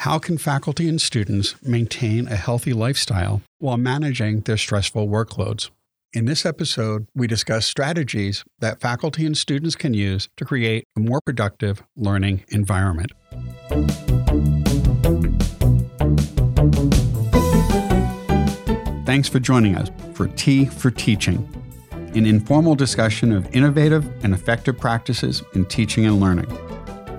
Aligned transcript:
How 0.00 0.18
can 0.18 0.38
faculty 0.38 0.88
and 0.88 0.98
students 0.98 1.62
maintain 1.62 2.26
a 2.26 2.34
healthy 2.34 2.72
lifestyle 2.72 3.42
while 3.58 3.76
managing 3.76 4.40
their 4.40 4.56
stressful 4.56 5.08
workloads? 5.08 5.68
In 6.14 6.24
this 6.24 6.46
episode, 6.46 7.06
we 7.14 7.26
discuss 7.26 7.66
strategies 7.66 8.42
that 8.60 8.80
faculty 8.80 9.26
and 9.26 9.36
students 9.36 9.76
can 9.76 9.92
use 9.92 10.30
to 10.38 10.46
create 10.46 10.84
a 10.96 11.00
more 11.00 11.20
productive 11.20 11.82
learning 11.96 12.44
environment. 12.48 13.12
Thanks 19.04 19.28
for 19.28 19.38
joining 19.38 19.76
us 19.76 19.90
for 20.14 20.28
Tea 20.28 20.64
for 20.64 20.90
Teaching, 20.90 21.46
an 22.14 22.24
informal 22.24 22.74
discussion 22.74 23.32
of 23.32 23.54
innovative 23.54 24.10
and 24.24 24.32
effective 24.32 24.78
practices 24.78 25.42
in 25.52 25.66
teaching 25.66 26.06
and 26.06 26.18
learning. 26.18 26.69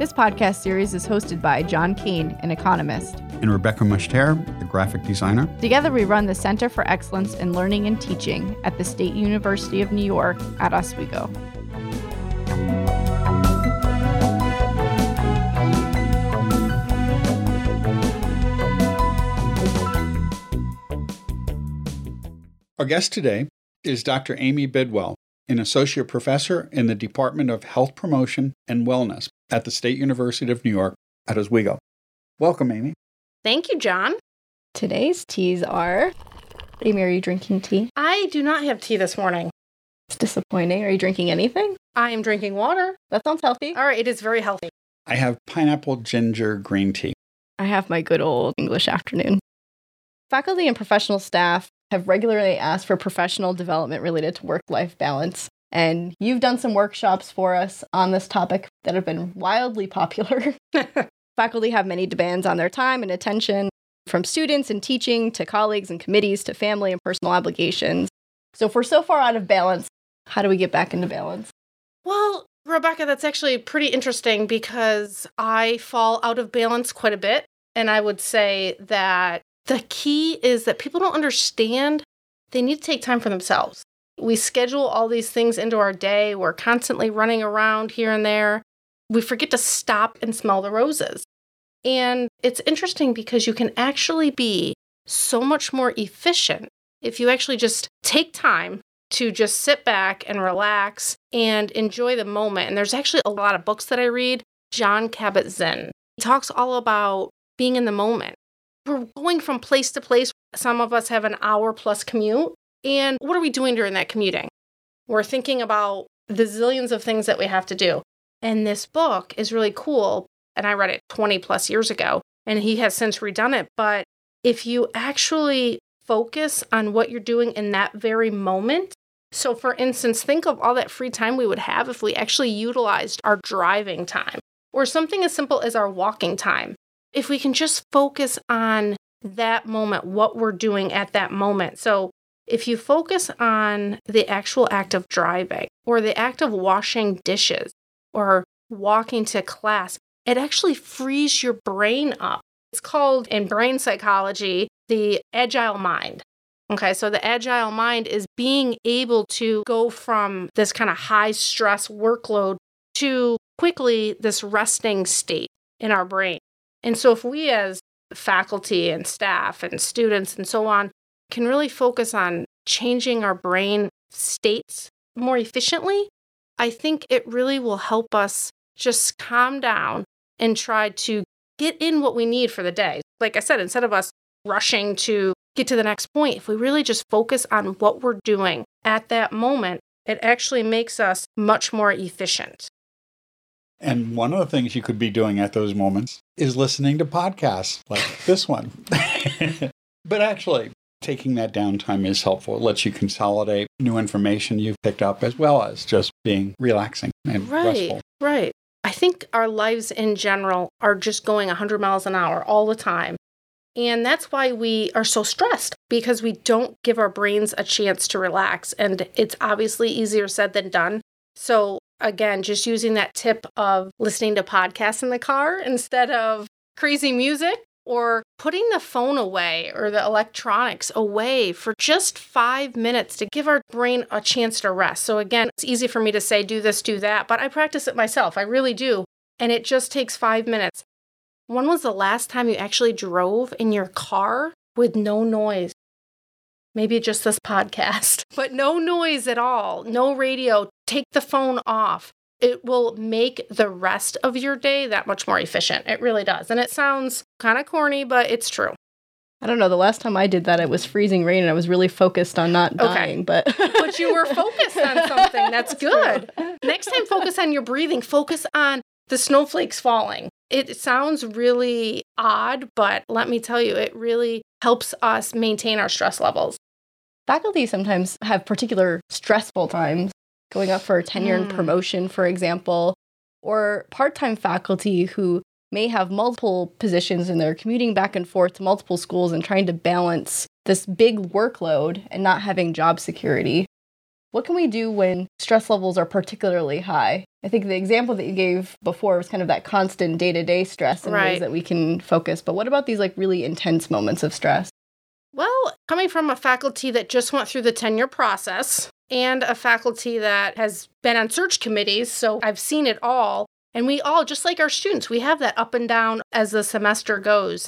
This 0.01 0.11
podcast 0.11 0.63
series 0.63 0.95
is 0.95 1.07
hosted 1.07 1.43
by 1.43 1.61
John 1.61 1.93
Kane, 1.93 2.35
an 2.39 2.49
economist, 2.49 3.19
and 3.39 3.51
Rebecca 3.51 3.83
Mushtare, 3.83 4.35
the 4.57 4.65
graphic 4.65 5.03
designer. 5.03 5.47
Together, 5.61 5.91
we 5.91 6.05
run 6.05 6.25
the 6.25 6.33
Center 6.33 6.69
for 6.69 6.89
Excellence 6.89 7.35
in 7.35 7.53
Learning 7.53 7.85
and 7.85 8.01
Teaching 8.01 8.55
at 8.63 8.75
the 8.79 8.83
State 8.83 9.13
University 9.13 9.79
of 9.79 9.91
New 9.91 10.03
York 10.03 10.41
at 10.59 10.73
Oswego. 10.73 11.29
Our 22.79 22.85
guest 22.85 23.13
today 23.13 23.49
is 23.83 24.01
Dr. 24.01 24.35
Amy 24.39 24.65
Bidwell, 24.65 25.13
an 25.47 25.59
associate 25.59 26.07
professor 26.07 26.69
in 26.71 26.87
the 26.87 26.95
Department 26.95 27.51
of 27.51 27.65
Health 27.65 27.93
Promotion 27.93 28.53
and 28.67 28.87
Wellness 28.87 29.27
at 29.51 29.65
the 29.65 29.71
State 29.71 29.97
University 29.97 30.51
of 30.51 30.63
New 30.63 30.71
York 30.71 30.95
at 31.27 31.37
Oswego. 31.37 31.77
Welcome, 32.39 32.71
Amy. 32.71 32.93
Thank 33.43 33.71
you, 33.71 33.77
John. 33.77 34.13
Today's 34.73 35.25
teas 35.25 35.63
are. 35.63 36.13
Amy, 36.83 37.01
are 37.01 37.09
you 37.09 37.21
drinking 37.21 37.61
tea? 37.61 37.89
I 37.95 38.27
do 38.31 38.41
not 38.41 38.63
have 38.63 38.81
tea 38.81 38.97
this 38.97 39.17
morning. 39.17 39.51
It's 40.07 40.17
disappointing. 40.17 40.83
Are 40.83 40.89
you 40.89 40.97
drinking 40.97 41.29
anything? 41.29 41.75
I 41.95 42.11
am 42.11 42.21
drinking 42.21 42.55
water. 42.55 42.95
That 43.11 43.23
sounds 43.23 43.41
healthy. 43.43 43.75
All 43.75 43.85
right, 43.85 43.99
it 43.99 44.07
is 44.07 44.21
very 44.21 44.41
healthy. 44.41 44.69
I 45.05 45.15
have 45.15 45.37
pineapple 45.45 45.97
ginger 45.97 46.57
green 46.57 46.93
tea. 46.93 47.13
I 47.59 47.65
have 47.65 47.89
my 47.89 48.01
good 48.01 48.21
old 48.21 48.53
English 48.57 48.87
afternoon. 48.87 49.39
Faculty 50.29 50.67
and 50.67 50.75
professional 50.75 51.19
staff 51.19 51.69
have 51.91 52.07
regularly 52.07 52.57
asked 52.57 52.87
for 52.87 52.95
professional 52.95 53.53
development 53.53 54.01
related 54.01 54.35
to 54.35 54.45
work 54.45 54.61
life 54.69 54.97
balance. 54.97 55.49
And 55.71 56.13
you've 56.19 56.41
done 56.41 56.57
some 56.57 56.73
workshops 56.73 57.31
for 57.31 57.55
us 57.55 57.83
on 57.93 58.11
this 58.11 58.27
topic 58.27 58.67
that 58.83 58.95
have 58.95 59.05
been 59.05 59.33
wildly 59.35 59.87
popular. 59.87 60.55
Faculty 61.37 61.69
have 61.69 61.87
many 61.87 62.05
demands 62.05 62.45
on 62.45 62.57
their 62.57 62.69
time 62.69 63.03
and 63.03 63.11
attention, 63.11 63.69
from 64.07 64.23
students 64.23 64.69
and 64.69 64.83
teaching 64.83 65.31
to 65.31 65.45
colleagues 65.45 65.89
and 65.89 65.99
committees 65.99 66.43
to 66.43 66.53
family 66.53 66.91
and 66.91 67.01
personal 67.03 67.31
obligations. 67.31 68.09
So, 68.53 68.65
if 68.65 68.75
we're 68.75 68.83
so 68.83 69.01
far 69.01 69.19
out 69.19 69.37
of 69.37 69.47
balance, 69.47 69.87
how 70.27 70.41
do 70.41 70.49
we 70.49 70.57
get 70.57 70.71
back 70.71 70.93
into 70.93 71.07
balance? 71.07 71.49
Well, 72.03 72.45
Rebecca, 72.65 73.05
that's 73.05 73.23
actually 73.23 73.57
pretty 73.57 73.87
interesting 73.87 74.47
because 74.47 75.25
I 75.37 75.77
fall 75.77 76.19
out 76.23 76.37
of 76.37 76.51
balance 76.51 76.91
quite 76.91 77.13
a 77.13 77.17
bit. 77.17 77.45
And 77.75 77.89
I 77.89 78.01
would 78.01 78.19
say 78.19 78.75
that 78.79 79.41
the 79.65 79.79
key 79.89 80.33
is 80.43 80.65
that 80.65 80.79
people 80.79 80.99
don't 80.99 81.15
understand 81.15 82.03
they 82.51 82.61
need 82.61 82.75
to 82.75 82.81
take 82.81 83.01
time 83.01 83.21
for 83.21 83.29
themselves. 83.29 83.83
We 84.21 84.35
schedule 84.35 84.85
all 84.85 85.07
these 85.07 85.29
things 85.29 85.57
into 85.57 85.79
our 85.79 85.93
day. 85.93 86.35
We're 86.35 86.53
constantly 86.53 87.09
running 87.09 87.41
around 87.41 87.91
here 87.91 88.11
and 88.11 88.25
there. 88.25 88.61
We 89.09 89.21
forget 89.21 89.51
to 89.51 89.57
stop 89.57 90.17
and 90.21 90.35
smell 90.35 90.61
the 90.61 90.71
roses. 90.71 91.23
And 91.83 92.29
it's 92.43 92.61
interesting 92.65 93.13
because 93.13 93.47
you 93.47 93.53
can 93.53 93.71
actually 93.75 94.29
be 94.29 94.75
so 95.07 95.41
much 95.41 95.73
more 95.73 95.93
efficient 95.97 96.69
if 97.01 97.19
you 97.19 97.29
actually 97.29 97.57
just 97.57 97.87
take 98.03 98.31
time 98.31 98.81
to 99.09 99.31
just 99.31 99.57
sit 99.57 99.83
back 99.83 100.23
and 100.27 100.41
relax 100.41 101.15
and 101.33 101.71
enjoy 101.71 102.15
the 102.15 102.23
moment. 102.23 102.69
And 102.69 102.77
there's 102.77 102.93
actually 102.93 103.23
a 103.25 103.31
lot 103.31 103.55
of 103.55 103.65
books 103.65 103.85
that 103.85 103.99
I 103.99 104.05
read. 104.05 104.43
Jon 104.71 105.09
Kabat-Zinn 105.09 105.91
he 106.17 106.21
talks 106.21 106.51
all 106.51 106.75
about 106.75 107.29
being 107.57 107.75
in 107.75 107.85
the 107.85 107.91
moment. 107.91 108.35
We're 108.85 109.07
going 109.15 109.39
from 109.39 109.59
place 109.59 109.91
to 109.93 110.01
place. 110.01 110.31
Some 110.55 110.81
of 110.81 110.93
us 110.93 111.07
have 111.07 111.25
an 111.25 111.35
hour 111.41 111.73
plus 111.73 112.03
commute. 112.03 112.53
And 112.83 113.17
what 113.21 113.37
are 113.37 113.41
we 113.41 113.49
doing 113.49 113.75
during 113.75 113.93
that 113.93 114.09
commuting? 114.09 114.49
We're 115.07 115.23
thinking 115.23 115.61
about 115.61 116.07
the 116.27 116.43
zillions 116.43 116.91
of 116.91 117.03
things 117.03 117.25
that 117.25 117.37
we 117.37 117.45
have 117.45 117.65
to 117.67 117.75
do. 117.75 118.01
And 118.41 118.65
this 118.65 118.85
book 118.85 119.33
is 119.37 119.51
really 119.51 119.73
cool. 119.75 120.27
And 120.55 120.65
I 120.65 120.73
read 120.73 120.89
it 120.89 121.01
20 121.09 121.39
plus 121.39 121.69
years 121.69 121.89
ago, 121.91 122.21
and 122.45 122.59
he 122.59 122.77
has 122.77 122.93
since 122.93 123.19
redone 123.19 123.59
it. 123.59 123.67
But 123.77 124.05
if 124.43 124.65
you 124.65 124.87
actually 124.93 125.79
focus 126.05 126.63
on 126.71 126.93
what 126.93 127.09
you're 127.09 127.19
doing 127.19 127.51
in 127.51 127.71
that 127.71 127.93
very 127.93 128.31
moment, 128.31 128.93
so 129.31 129.55
for 129.55 129.75
instance, 129.75 130.23
think 130.23 130.45
of 130.45 130.59
all 130.59 130.75
that 130.75 130.91
free 130.91 131.09
time 131.09 131.37
we 131.37 131.47
would 131.47 131.59
have 131.59 131.87
if 131.87 132.03
we 132.03 132.13
actually 132.15 132.49
utilized 132.49 133.21
our 133.23 133.39
driving 133.43 134.05
time 134.05 134.39
or 134.73 134.85
something 134.85 135.23
as 135.23 135.33
simple 135.33 135.61
as 135.61 135.75
our 135.75 135.89
walking 135.89 136.35
time. 136.35 136.75
If 137.13 137.29
we 137.29 137.39
can 137.39 137.53
just 137.53 137.83
focus 137.91 138.39
on 138.49 138.97
that 139.21 139.67
moment, 139.67 140.05
what 140.05 140.35
we're 140.35 140.51
doing 140.51 140.91
at 140.91 141.13
that 141.13 141.31
moment. 141.31 141.79
So 141.79 142.11
if 142.51 142.67
you 142.67 142.75
focus 142.75 143.31
on 143.39 143.99
the 144.05 144.27
actual 144.27 144.67
act 144.71 144.93
of 144.93 145.07
driving 145.07 145.67
or 145.85 146.01
the 146.01 146.17
act 146.17 146.41
of 146.41 146.51
washing 146.51 147.21
dishes 147.23 147.71
or 148.13 148.43
walking 148.69 149.25
to 149.25 149.41
class, 149.41 149.97
it 150.25 150.37
actually 150.37 150.73
frees 150.73 151.41
your 151.41 151.53
brain 151.65 152.13
up. 152.19 152.41
It's 152.71 152.81
called 152.81 153.27
in 153.27 153.47
brain 153.47 153.79
psychology 153.79 154.67
the 154.87 155.21
agile 155.33 155.77
mind. 155.77 156.21
Okay, 156.69 156.93
so 156.93 157.09
the 157.09 157.23
agile 157.25 157.71
mind 157.71 158.07
is 158.07 158.25
being 158.37 158.77
able 158.85 159.25
to 159.25 159.63
go 159.65 159.89
from 159.89 160.49
this 160.55 160.71
kind 160.71 160.89
of 160.89 160.97
high 160.97 161.31
stress 161.31 161.87
workload 161.87 162.57
to 162.95 163.37
quickly 163.57 164.15
this 164.19 164.43
resting 164.43 165.05
state 165.05 165.49
in 165.79 165.91
our 165.91 166.05
brain. 166.05 166.39
And 166.83 166.97
so 166.97 167.11
if 167.11 167.23
we 167.23 167.49
as 167.49 167.79
faculty 168.13 168.89
and 168.89 169.07
staff 169.07 169.63
and 169.63 169.79
students 169.79 170.35
and 170.35 170.47
so 170.47 170.65
on 170.65 170.91
can 171.31 171.47
really 171.47 171.69
focus 171.69 172.13
on 172.13 172.45
changing 172.65 173.23
our 173.23 173.33
brain 173.33 173.89
states 174.11 174.89
more 175.15 175.37
efficiently, 175.37 176.09
I 176.59 176.69
think 176.69 177.05
it 177.09 177.25
really 177.27 177.57
will 177.57 177.77
help 177.77 178.13
us 178.13 178.51
just 178.75 179.17
calm 179.17 179.59
down 179.59 180.03
and 180.37 180.55
try 180.55 180.89
to 180.89 181.23
get 181.57 181.77
in 181.79 182.01
what 182.01 182.15
we 182.15 182.25
need 182.25 182.51
for 182.51 182.63
the 182.63 182.71
day. 182.71 183.01
Like 183.19 183.35
I 183.35 183.39
said, 183.39 183.59
instead 183.59 183.83
of 183.83 183.93
us 183.93 184.11
rushing 184.45 184.95
to 184.97 185.33
get 185.55 185.67
to 185.67 185.75
the 185.75 185.83
next 185.83 186.07
point, 186.13 186.37
if 186.37 186.47
we 186.47 186.55
really 186.55 186.83
just 186.83 187.03
focus 187.09 187.45
on 187.51 187.67
what 187.79 188.01
we're 188.01 188.19
doing 188.23 188.65
at 188.83 189.09
that 189.09 189.31
moment, 189.31 189.79
it 190.05 190.19
actually 190.21 190.63
makes 190.63 190.99
us 190.99 191.25
much 191.37 191.71
more 191.71 191.91
efficient. 191.91 192.67
And 193.79 194.15
one 194.15 194.33
of 194.33 194.39
the 194.39 194.45
things 194.45 194.75
you 194.75 194.81
could 194.81 194.99
be 194.99 195.09
doing 195.09 195.39
at 195.39 195.53
those 195.53 195.73
moments 195.73 196.19
is 196.37 196.55
listening 196.55 196.97
to 196.99 197.05
podcasts 197.05 197.81
like 197.89 198.25
this 198.25 198.47
one. 198.47 198.71
but 200.05 200.21
actually, 200.21 200.71
taking 201.01 201.35
that 201.35 201.53
downtime 201.53 202.05
is 202.05 202.23
helpful. 202.23 202.55
It 202.55 202.61
lets 202.61 202.85
you 202.85 202.91
consolidate 202.91 203.67
new 203.79 203.97
information 203.97 204.59
you've 204.59 204.81
picked 204.83 205.01
up 205.01 205.23
as 205.23 205.37
well 205.37 205.63
as 205.63 205.83
just 205.83 206.11
being 206.23 206.55
relaxing 206.59 207.11
and 207.25 207.49
right, 207.49 207.65
restful. 207.65 208.01
Right. 208.21 208.51
I 208.83 208.91
think 208.91 209.25
our 209.33 209.47
lives 209.47 209.91
in 209.91 210.15
general 210.15 210.69
are 210.79 210.95
just 210.95 211.25
going 211.25 211.47
100 211.47 211.81
miles 211.81 212.05
an 212.05 212.15
hour 212.15 212.43
all 212.43 212.65
the 212.65 212.75
time. 212.75 213.15
And 213.75 214.05
that's 214.05 214.31
why 214.31 214.51
we 214.51 214.91
are 214.95 215.03
so 215.03 215.23
stressed 215.23 215.75
because 215.89 216.21
we 216.21 216.33
don't 216.33 216.75
give 216.83 216.99
our 216.99 217.09
brains 217.09 217.53
a 217.57 217.63
chance 217.63 218.07
to 218.09 218.19
relax. 218.19 218.73
And 218.73 219.07
it's 219.15 219.35
obviously 219.39 219.89
easier 219.89 220.27
said 220.27 220.53
than 220.53 220.69
done. 220.69 221.01
So, 221.35 221.79
again, 222.01 222.43
just 222.43 222.67
using 222.67 222.95
that 222.95 223.13
tip 223.13 223.45
of 223.55 223.91
listening 223.97 224.35
to 224.35 224.43
podcasts 224.43 225.03
in 225.03 225.09
the 225.09 225.19
car 225.19 225.57
instead 225.59 226.11
of 226.11 226.47
crazy 226.75 227.13
music 227.13 227.59
or 227.91 228.23
putting 228.39 228.65
the 228.69 228.79
phone 228.79 229.17
away 229.17 229.69
or 229.75 229.91
the 229.91 230.01
electronics 230.01 230.93
away 230.95 231.51
for 231.51 231.73
just 231.77 232.17
five 232.17 232.73
minutes 232.73 233.17
to 233.17 233.27
give 233.33 233.49
our 233.49 233.61
brain 233.69 234.05
a 234.09 234.21
chance 234.21 234.61
to 234.61 234.71
rest. 234.71 235.03
So, 235.03 235.17
again, 235.17 235.49
it's 235.49 235.65
easy 235.65 235.87
for 235.87 235.99
me 235.99 236.13
to 236.13 236.21
say, 236.21 236.41
do 236.41 236.61
this, 236.61 236.81
do 236.81 236.99
that, 236.99 237.27
but 237.27 237.41
I 237.41 237.49
practice 237.49 237.89
it 237.89 237.95
myself. 237.97 238.37
I 238.37 238.43
really 238.43 238.73
do. 238.73 239.03
And 239.39 239.51
it 239.51 239.65
just 239.65 239.91
takes 239.91 240.15
five 240.15 240.47
minutes. 240.47 240.85
When 241.47 241.67
was 241.67 241.81
the 241.81 241.91
last 241.91 242.29
time 242.29 242.47
you 242.47 242.55
actually 242.55 242.93
drove 242.93 243.53
in 243.59 243.73
your 243.73 243.87
car 243.87 244.53
with 244.77 244.95
no 244.95 245.25
noise? 245.25 245.73
Maybe 246.73 247.01
just 247.01 247.25
this 247.25 247.39
podcast, 247.39 248.23
but 248.37 248.53
no 248.53 248.79
noise 248.79 249.27
at 249.27 249.37
all, 249.37 249.83
no 249.83 250.15
radio. 250.15 250.69
Take 250.87 251.03
the 251.11 251.19
phone 251.19 251.59
off 251.65 252.13
it 252.41 252.65
will 252.65 252.95
make 252.97 253.47
the 253.49 253.69
rest 253.69 254.17
of 254.23 254.35
your 254.35 254.55
day 254.55 254.87
that 254.87 255.07
much 255.07 255.27
more 255.27 255.39
efficient. 255.39 255.87
It 255.87 256.01
really 256.01 256.23
does. 256.23 256.49
And 256.49 256.59
it 256.59 256.71
sounds 256.71 257.23
kind 257.41 257.57
of 257.57 257.65
corny, 257.65 258.03
but 258.03 258.31
it's 258.31 258.49
true. 258.49 258.73
I 259.41 259.47
don't 259.47 259.57
know. 259.57 259.69
The 259.69 259.77
last 259.77 260.01
time 260.01 260.15
I 260.15 260.27
did 260.27 260.43
that, 260.45 260.59
it 260.59 260.69
was 260.69 260.85
freezing 260.85 261.25
rain, 261.25 261.41
and 261.41 261.49
I 261.49 261.53
was 261.53 261.67
really 261.67 261.87
focused 261.87 262.37
on 262.37 262.51
not 262.51 262.77
dying. 262.77 263.21
Okay. 263.21 263.23
But 263.23 263.55
but 263.57 263.97
you 263.97 264.13
were 264.13 264.25
focused 264.25 264.77
on 264.77 265.07
something. 265.07 265.51
That's, 265.51 265.73
good. 265.79 266.31
Next 266.63 266.85
time, 266.85 267.05
focus 267.07 267.39
on 267.39 267.51
your 267.51 267.63
breathing. 267.63 268.01
Focus 268.01 268.45
on 268.53 268.81
the 269.07 269.17
snowflakes 269.17 269.79
falling. 269.79 270.29
It 270.51 270.77
sounds 270.77 271.25
really 271.25 272.03
odd, 272.17 272.69
but 272.75 273.03
let 273.09 273.29
me 273.29 273.39
tell 273.39 273.61
you, 273.61 273.75
it 273.75 273.95
really 273.95 274.43
helps 274.61 274.93
us 275.01 275.33
maintain 275.33 275.79
our 275.79 275.89
stress 275.89 276.19
levels. 276.19 276.57
Faculty 277.25 277.65
sometimes 277.65 278.17
have 278.21 278.45
particular 278.45 279.01
stressful 279.09 279.69
times, 279.69 280.11
going 280.51 280.69
up 280.69 280.81
for 280.81 281.01
tenure 281.01 281.39
mm. 281.39 281.43
and 281.43 281.51
promotion, 281.51 282.09
for 282.09 282.27
example, 282.27 282.93
or 283.41 283.85
part 283.89 284.13
time 284.13 284.35
faculty 284.35 285.05
who 285.05 285.41
may 285.71 285.87
have 285.87 286.11
multiple 286.11 286.73
positions 286.79 287.29
and 287.29 287.39
they're 287.39 287.55
commuting 287.55 287.93
back 287.93 288.15
and 288.15 288.27
forth 288.27 288.53
to 288.53 288.63
multiple 288.63 288.97
schools 288.97 289.31
and 289.31 289.43
trying 289.43 289.65
to 289.65 289.73
balance 289.73 290.47
this 290.65 290.85
big 290.85 291.31
workload 291.31 292.05
and 292.11 292.23
not 292.23 292.41
having 292.41 292.73
job 292.73 292.99
security. 292.99 293.65
What 294.31 294.45
can 294.45 294.55
we 294.55 294.67
do 294.67 294.89
when 294.89 295.27
stress 295.39 295.69
levels 295.69 295.97
are 295.97 296.05
particularly 296.05 296.79
high? 296.79 297.25
I 297.43 297.49
think 297.49 297.65
the 297.65 297.75
example 297.75 298.15
that 298.15 298.25
you 298.25 298.33
gave 298.33 298.77
before 298.83 299.17
was 299.17 299.27
kind 299.27 299.41
of 299.41 299.47
that 299.47 299.63
constant 299.63 300.17
day 300.17 300.31
to 300.31 300.43
day 300.43 300.63
stress 300.63 301.05
and 301.05 301.13
right. 301.13 301.31
ways 301.31 301.39
that 301.41 301.51
we 301.51 301.61
can 301.61 301.99
focus. 301.99 302.41
But 302.41 302.53
what 302.53 302.67
about 302.67 302.85
these 302.85 302.99
like 302.99 303.13
really 303.17 303.43
intense 303.43 303.89
moments 303.89 304.23
of 304.23 304.33
stress? 304.33 304.69
Well, 305.33 305.75
coming 305.87 306.07
from 306.07 306.29
a 306.29 306.35
faculty 306.35 306.91
that 306.91 307.09
just 307.09 307.33
went 307.33 307.47
through 307.47 307.63
the 307.63 307.71
tenure 307.71 308.07
process 308.07 308.89
and 309.09 309.43
a 309.43 309.55
faculty 309.55 310.17
that 310.17 310.57
has 310.57 310.87
been 311.03 311.17
on 311.17 311.29
search 311.29 311.59
committees, 311.59 312.11
so 312.11 312.39
I've 312.41 312.59
seen 312.59 312.87
it 312.87 312.99
all. 313.01 313.45
And 313.73 313.87
we 313.87 314.01
all, 314.01 314.25
just 314.25 314.45
like 314.45 314.59
our 314.59 314.69
students, 314.69 315.09
we 315.09 315.21
have 315.21 315.39
that 315.39 315.57
up 315.57 315.73
and 315.73 315.87
down 315.87 316.21
as 316.31 316.51
the 316.51 316.63
semester 316.63 317.17
goes. 317.19 317.67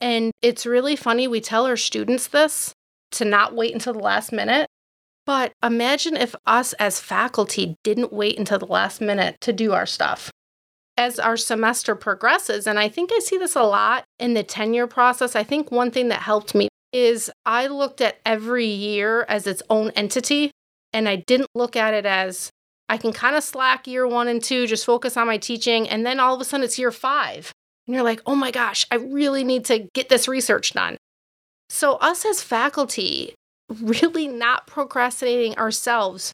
And 0.00 0.32
it's 0.42 0.66
really 0.66 0.96
funny. 0.96 1.28
We 1.28 1.40
tell 1.40 1.66
our 1.66 1.76
students 1.76 2.26
this 2.26 2.72
to 3.12 3.24
not 3.24 3.54
wait 3.54 3.74
until 3.74 3.92
the 3.92 3.98
last 4.00 4.32
minute. 4.32 4.68
But 5.26 5.52
imagine 5.62 6.16
if 6.16 6.34
us 6.46 6.72
as 6.74 7.00
faculty 7.00 7.76
didn't 7.84 8.12
wait 8.12 8.38
until 8.38 8.58
the 8.58 8.66
last 8.66 9.00
minute 9.00 9.36
to 9.42 9.52
do 9.52 9.72
our 9.72 9.86
stuff. 9.86 10.30
As 10.96 11.18
our 11.18 11.36
semester 11.36 11.94
progresses, 11.94 12.66
and 12.66 12.78
I 12.78 12.88
think 12.88 13.10
I 13.12 13.18
see 13.20 13.36
this 13.36 13.54
a 13.54 13.62
lot 13.62 14.04
in 14.18 14.34
the 14.34 14.42
tenure 14.42 14.86
process, 14.86 15.36
I 15.36 15.44
think 15.44 15.70
one 15.70 15.90
thing 15.90 16.08
that 16.08 16.22
helped 16.22 16.54
me 16.54 16.68
is 16.92 17.30
I 17.44 17.66
looked 17.66 18.00
at 18.00 18.18
every 18.24 18.66
year 18.66 19.24
as 19.28 19.46
its 19.46 19.62
own 19.68 19.90
entity 19.90 20.50
and 20.92 21.08
I 21.08 21.16
didn't 21.16 21.50
look 21.54 21.76
at 21.76 21.94
it 21.94 22.06
as 22.06 22.50
I 22.88 22.96
can 22.96 23.12
kind 23.12 23.36
of 23.36 23.44
slack 23.44 23.86
year 23.86 24.06
one 24.06 24.28
and 24.28 24.42
two, 24.42 24.66
just 24.66 24.86
focus 24.86 25.16
on 25.16 25.26
my 25.26 25.38
teaching. 25.38 25.88
And 25.88 26.06
then 26.06 26.20
all 26.20 26.34
of 26.34 26.40
a 26.40 26.44
sudden 26.44 26.64
it's 26.64 26.78
year 26.78 26.90
five. 26.90 27.52
And 27.86 27.94
you're 27.94 28.04
like, 28.04 28.22
oh 28.26 28.34
my 28.34 28.50
gosh, 28.50 28.86
I 28.90 28.96
really 28.96 29.44
need 29.44 29.64
to 29.66 29.88
get 29.94 30.08
this 30.08 30.28
research 30.28 30.72
done. 30.72 30.96
So, 31.70 31.96
us 31.96 32.24
as 32.24 32.42
faculty, 32.42 33.34
really 33.68 34.26
not 34.26 34.66
procrastinating 34.66 35.56
ourselves, 35.56 36.32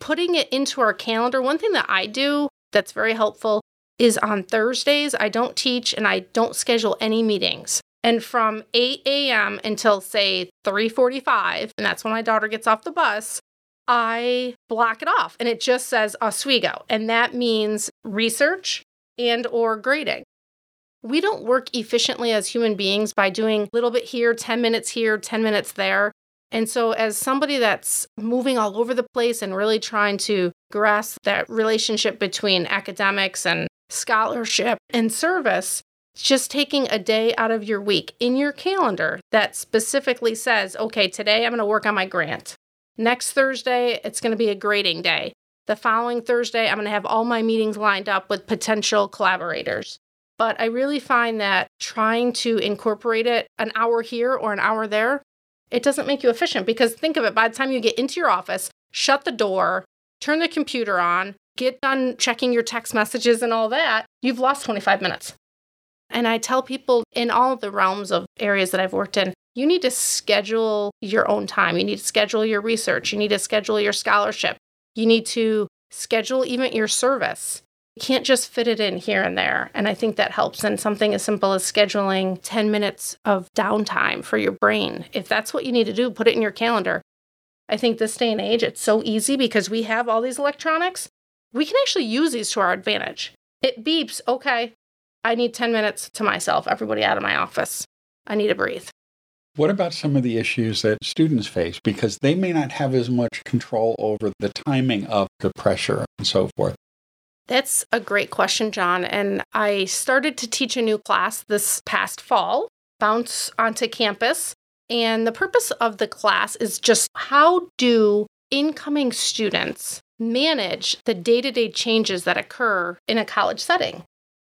putting 0.00 0.34
it 0.34 0.48
into 0.50 0.80
our 0.80 0.92
calendar. 0.92 1.40
One 1.40 1.58
thing 1.58 1.72
that 1.72 1.86
I 1.88 2.06
do 2.06 2.48
that's 2.72 2.92
very 2.92 3.14
helpful 3.14 3.60
is 3.98 4.18
on 4.18 4.42
Thursdays, 4.42 5.14
I 5.18 5.28
don't 5.28 5.54
teach 5.54 5.94
and 5.94 6.08
I 6.08 6.20
don't 6.20 6.56
schedule 6.56 6.96
any 7.00 7.22
meetings. 7.22 7.80
And 8.02 8.24
from 8.24 8.64
8 8.74 9.02
a.m. 9.06 9.60
until 9.64 10.00
say 10.00 10.50
3:45, 10.64 11.70
and 11.78 11.86
that's 11.86 12.02
when 12.02 12.12
my 12.12 12.22
daughter 12.22 12.48
gets 12.48 12.66
off 12.66 12.82
the 12.82 12.90
bus, 12.90 13.40
I 13.88 14.54
block 14.68 15.02
it 15.02 15.08
off 15.08 15.36
and 15.40 15.48
it 15.48 15.60
just 15.60 15.86
says 15.86 16.16
Oswego, 16.20 16.84
and 16.88 17.08
that 17.10 17.34
means 17.34 17.90
research 18.04 18.82
and 19.18 19.46
or 19.46 19.76
grading. 19.76 20.24
We 21.02 21.20
don't 21.20 21.42
work 21.42 21.74
efficiently 21.74 22.30
as 22.30 22.48
human 22.48 22.76
beings 22.76 23.12
by 23.12 23.30
doing 23.30 23.62
a 23.62 23.68
little 23.72 23.90
bit 23.90 24.04
here, 24.04 24.34
10 24.34 24.60
minutes 24.60 24.90
here, 24.90 25.18
10 25.18 25.42
minutes 25.42 25.72
there. 25.72 26.12
And 26.52 26.68
so, 26.68 26.92
as 26.92 27.16
somebody 27.16 27.56
that's 27.56 28.06
moving 28.18 28.58
all 28.58 28.76
over 28.76 28.92
the 28.94 29.06
place 29.14 29.40
and 29.42 29.56
really 29.56 29.80
trying 29.80 30.18
to 30.18 30.52
grasp 30.70 31.18
that 31.24 31.48
relationship 31.48 32.18
between 32.18 32.66
academics 32.66 33.46
and 33.46 33.66
scholarship 33.88 34.78
and 34.90 35.10
service, 35.10 35.82
just 36.14 36.50
taking 36.50 36.86
a 36.90 36.98
day 36.98 37.34
out 37.36 37.50
of 37.50 37.64
your 37.64 37.80
week 37.80 38.14
in 38.20 38.36
your 38.36 38.52
calendar 38.52 39.18
that 39.32 39.56
specifically 39.56 40.34
says, 40.34 40.76
okay, 40.76 41.08
today 41.08 41.46
I'm 41.46 41.52
going 41.52 41.58
to 41.58 41.64
work 41.64 41.86
on 41.86 41.94
my 41.94 42.06
grant. 42.06 42.54
Next 42.98 43.32
Thursday, 43.32 44.00
it's 44.04 44.20
going 44.20 44.32
to 44.32 44.36
be 44.36 44.50
a 44.50 44.54
grading 44.54 45.02
day. 45.02 45.32
The 45.66 45.76
following 45.76 46.20
Thursday, 46.20 46.68
I'm 46.68 46.74
going 46.74 46.84
to 46.84 46.90
have 46.90 47.06
all 47.06 47.24
my 47.24 47.40
meetings 47.40 47.76
lined 47.76 48.08
up 48.08 48.28
with 48.28 48.46
potential 48.46 49.08
collaborators. 49.08 49.98
But 50.36 50.60
I 50.60 50.66
really 50.66 50.98
find 50.98 51.40
that 51.40 51.68
trying 51.80 52.32
to 52.34 52.58
incorporate 52.58 53.26
it 53.26 53.46
an 53.58 53.72
hour 53.74 54.02
here 54.02 54.34
or 54.34 54.52
an 54.52 54.60
hour 54.60 54.86
there, 54.86 55.22
it 55.70 55.82
doesn't 55.82 56.06
make 56.06 56.22
you 56.22 56.28
efficient 56.28 56.66
because 56.66 56.94
think 56.94 57.16
of 57.16 57.24
it 57.24 57.34
by 57.34 57.48
the 57.48 57.54
time 57.54 57.72
you 57.72 57.80
get 57.80 57.98
into 57.98 58.20
your 58.20 58.28
office, 58.28 58.70
shut 58.90 59.24
the 59.24 59.32
door, 59.32 59.84
turn 60.20 60.40
the 60.40 60.48
computer 60.48 60.98
on, 60.98 61.34
get 61.56 61.80
done 61.80 62.16
checking 62.18 62.52
your 62.52 62.62
text 62.62 62.92
messages 62.92 63.40
and 63.40 63.52
all 63.52 63.68
that, 63.70 64.04
you've 64.20 64.38
lost 64.38 64.66
25 64.66 65.00
minutes. 65.00 65.34
And 66.10 66.28
I 66.28 66.36
tell 66.36 66.62
people 66.62 67.04
in 67.12 67.30
all 67.30 67.56
the 67.56 67.70
realms 67.70 68.12
of 68.12 68.26
areas 68.38 68.70
that 68.72 68.80
I've 68.80 68.92
worked 68.92 69.16
in, 69.16 69.32
you 69.54 69.66
need 69.66 69.82
to 69.82 69.90
schedule 69.90 70.92
your 71.00 71.30
own 71.30 71.46
time. 71.46 71.76
You 71.76 71.84
need 71.84 71.98
to 71.98 72.04
schedule 72.04 72.44
your 72.44 72.60
research. 72.60 73.12
You 73.12 73.18
need 73.18 73.28
to 73.28 73.38
schedule 73.38 73.80
your 73.80 73.92
scholarship. 73.92 74.56
You 74.94 75.06
need 75.06 75.26
to 75.26 75.68
schedule 75.90 76.44
even 76.46 76.72
your 76.72 76.88
service. 76.88 77.62
You 77.96 78.00
can't 78.00 78.24
just 78.24 78.48
fit 78.48 78.66
it 78.66 78.80
in 78.80 78.96
here 78.96 79.22
and 79.22 79.36
there. 79.36 79.70
And 79.74 79.86
I 79.86 79.92
think 79.92 80.16
that 80.16 80.30
helps. 80.30 80.64
And 80.64 80.80
something 80.80 81.12
as 81.12 81.22
simple 81.22 81.52
as 81.52 81.62
scheduling 81.62 82.38
10 82.42 82.70
minutes 82.70 83.16
of 83.26 83.52
downtime 83.54 84.24
for 84.24 84.38
your 84.38 84.52
brain. 84.52 85.04
If 85.12 85.28
that's 85.28 85.52
what 85.52 85.66
you 85.66 85.72
need 85.72 85.84
to 85.84 85.92
do, 85.92 86.10
put 86.10 86.28
it 86.28 86.34
in 86.34 86.40
your 86.40 86.50
calendar. 86.50 87.02
I 87.68 87.76
think 87.76 87.98
this 87.98 88.16
day 88.16 88.32
and 88.32 88.40
age, 88.40 88.62
it's 88.62 88.80
so 88.80 89.02
easy 89.04 89.36
because 89.36 89.68
we 89.68 89.82
have 89.82 90.08
all 90.08 90.22
these 90.22 90.38
electronics. 90.38 91.08
We 91.52 91.66
can 91.66 91.76
actually 91.82 92.04
use 92.04 92.32
these 92.32 92.50
to 92.52 92.60
our 92.60 92.72
advantage. 92.72 93.32
It 93.60 93.84
beeps, 93.84 94.22
okay, 94.26 94.72
I 95.22 95.34
need 95.34 95.52
10 95.52 95.70
minutes 95.70 96.10
to 96.14 96.24
myself, 96.24 96.66
everybody 96.66 97.04
out 97.04 97.18
of 97.18 97.22
my 97.22 97.36
office. 97.36 97.84
I 98.26 98.34
need 98.34 98.48
to 98.48 98.54
breathe. 98.54 98.88
What 99.54 99.68
about 99.68 99.92
some 99.92 100.16
of 100.16 100.22
the 100.22 100.38
issues 100.38 100.80
that 100.82 101.04
students 101.04 101.46
face? 101.46 101.78
Because 101.82 102.18
they 102.18 102.34
may 102.34 102.52
not 102.52 102.72
have 102.72 102.94
as 102.94 103.10
much 103.10 103.44
control 103.44 103.94
over 103.98 104.32
the 104.38 104.48
timing 104.66 105.06
of 105.06 105.28
the 105.40 105.52
pressure 105.54 106.06
and 106.18 106.26
so 106.26 106.48
forth. 106.56 106.74
That's 107.48 107.84
a 107.92 108.00
great 108.00 108.30
question, 108.30 108.70
John. 108.70 109.04
And 109.04 109.42
I 109.52 109.84
started 109.84 110.38
to 110.38 110.48
teach 110.48 110.76
a 110.76 110.82
new 110.82 110.96
class 110.96 111.44
this 111.48 111.82
past 111.84 112.20
fall, 112.20 112.68
bounce 112.98 113.50
onto 113.58 113.88
campus. 113.88 114.54
And 114.88 115.26
the 115.26 115.32
purpose 115.32 115.70
of 115.72 115.98
the 115.98 116.08
class 116.08 116.56
is 116.56 116.78
just 116.78 117.08
how 117.14 117.68
do 117.76 118.26
incoming 118.50 119.12
students 119.12 120.00
manage 120.18 120.96
the 121.04 121.14
day 121.14 121.42
to 121.42 121.50
day 121.50 121.70
changes 121.70 122.24
that 122.24 122.38
occur 122.38 122.96
in 123.06 123.18
a 123.18 123.24
college 123.24 123.60
setting? 123.60 124.04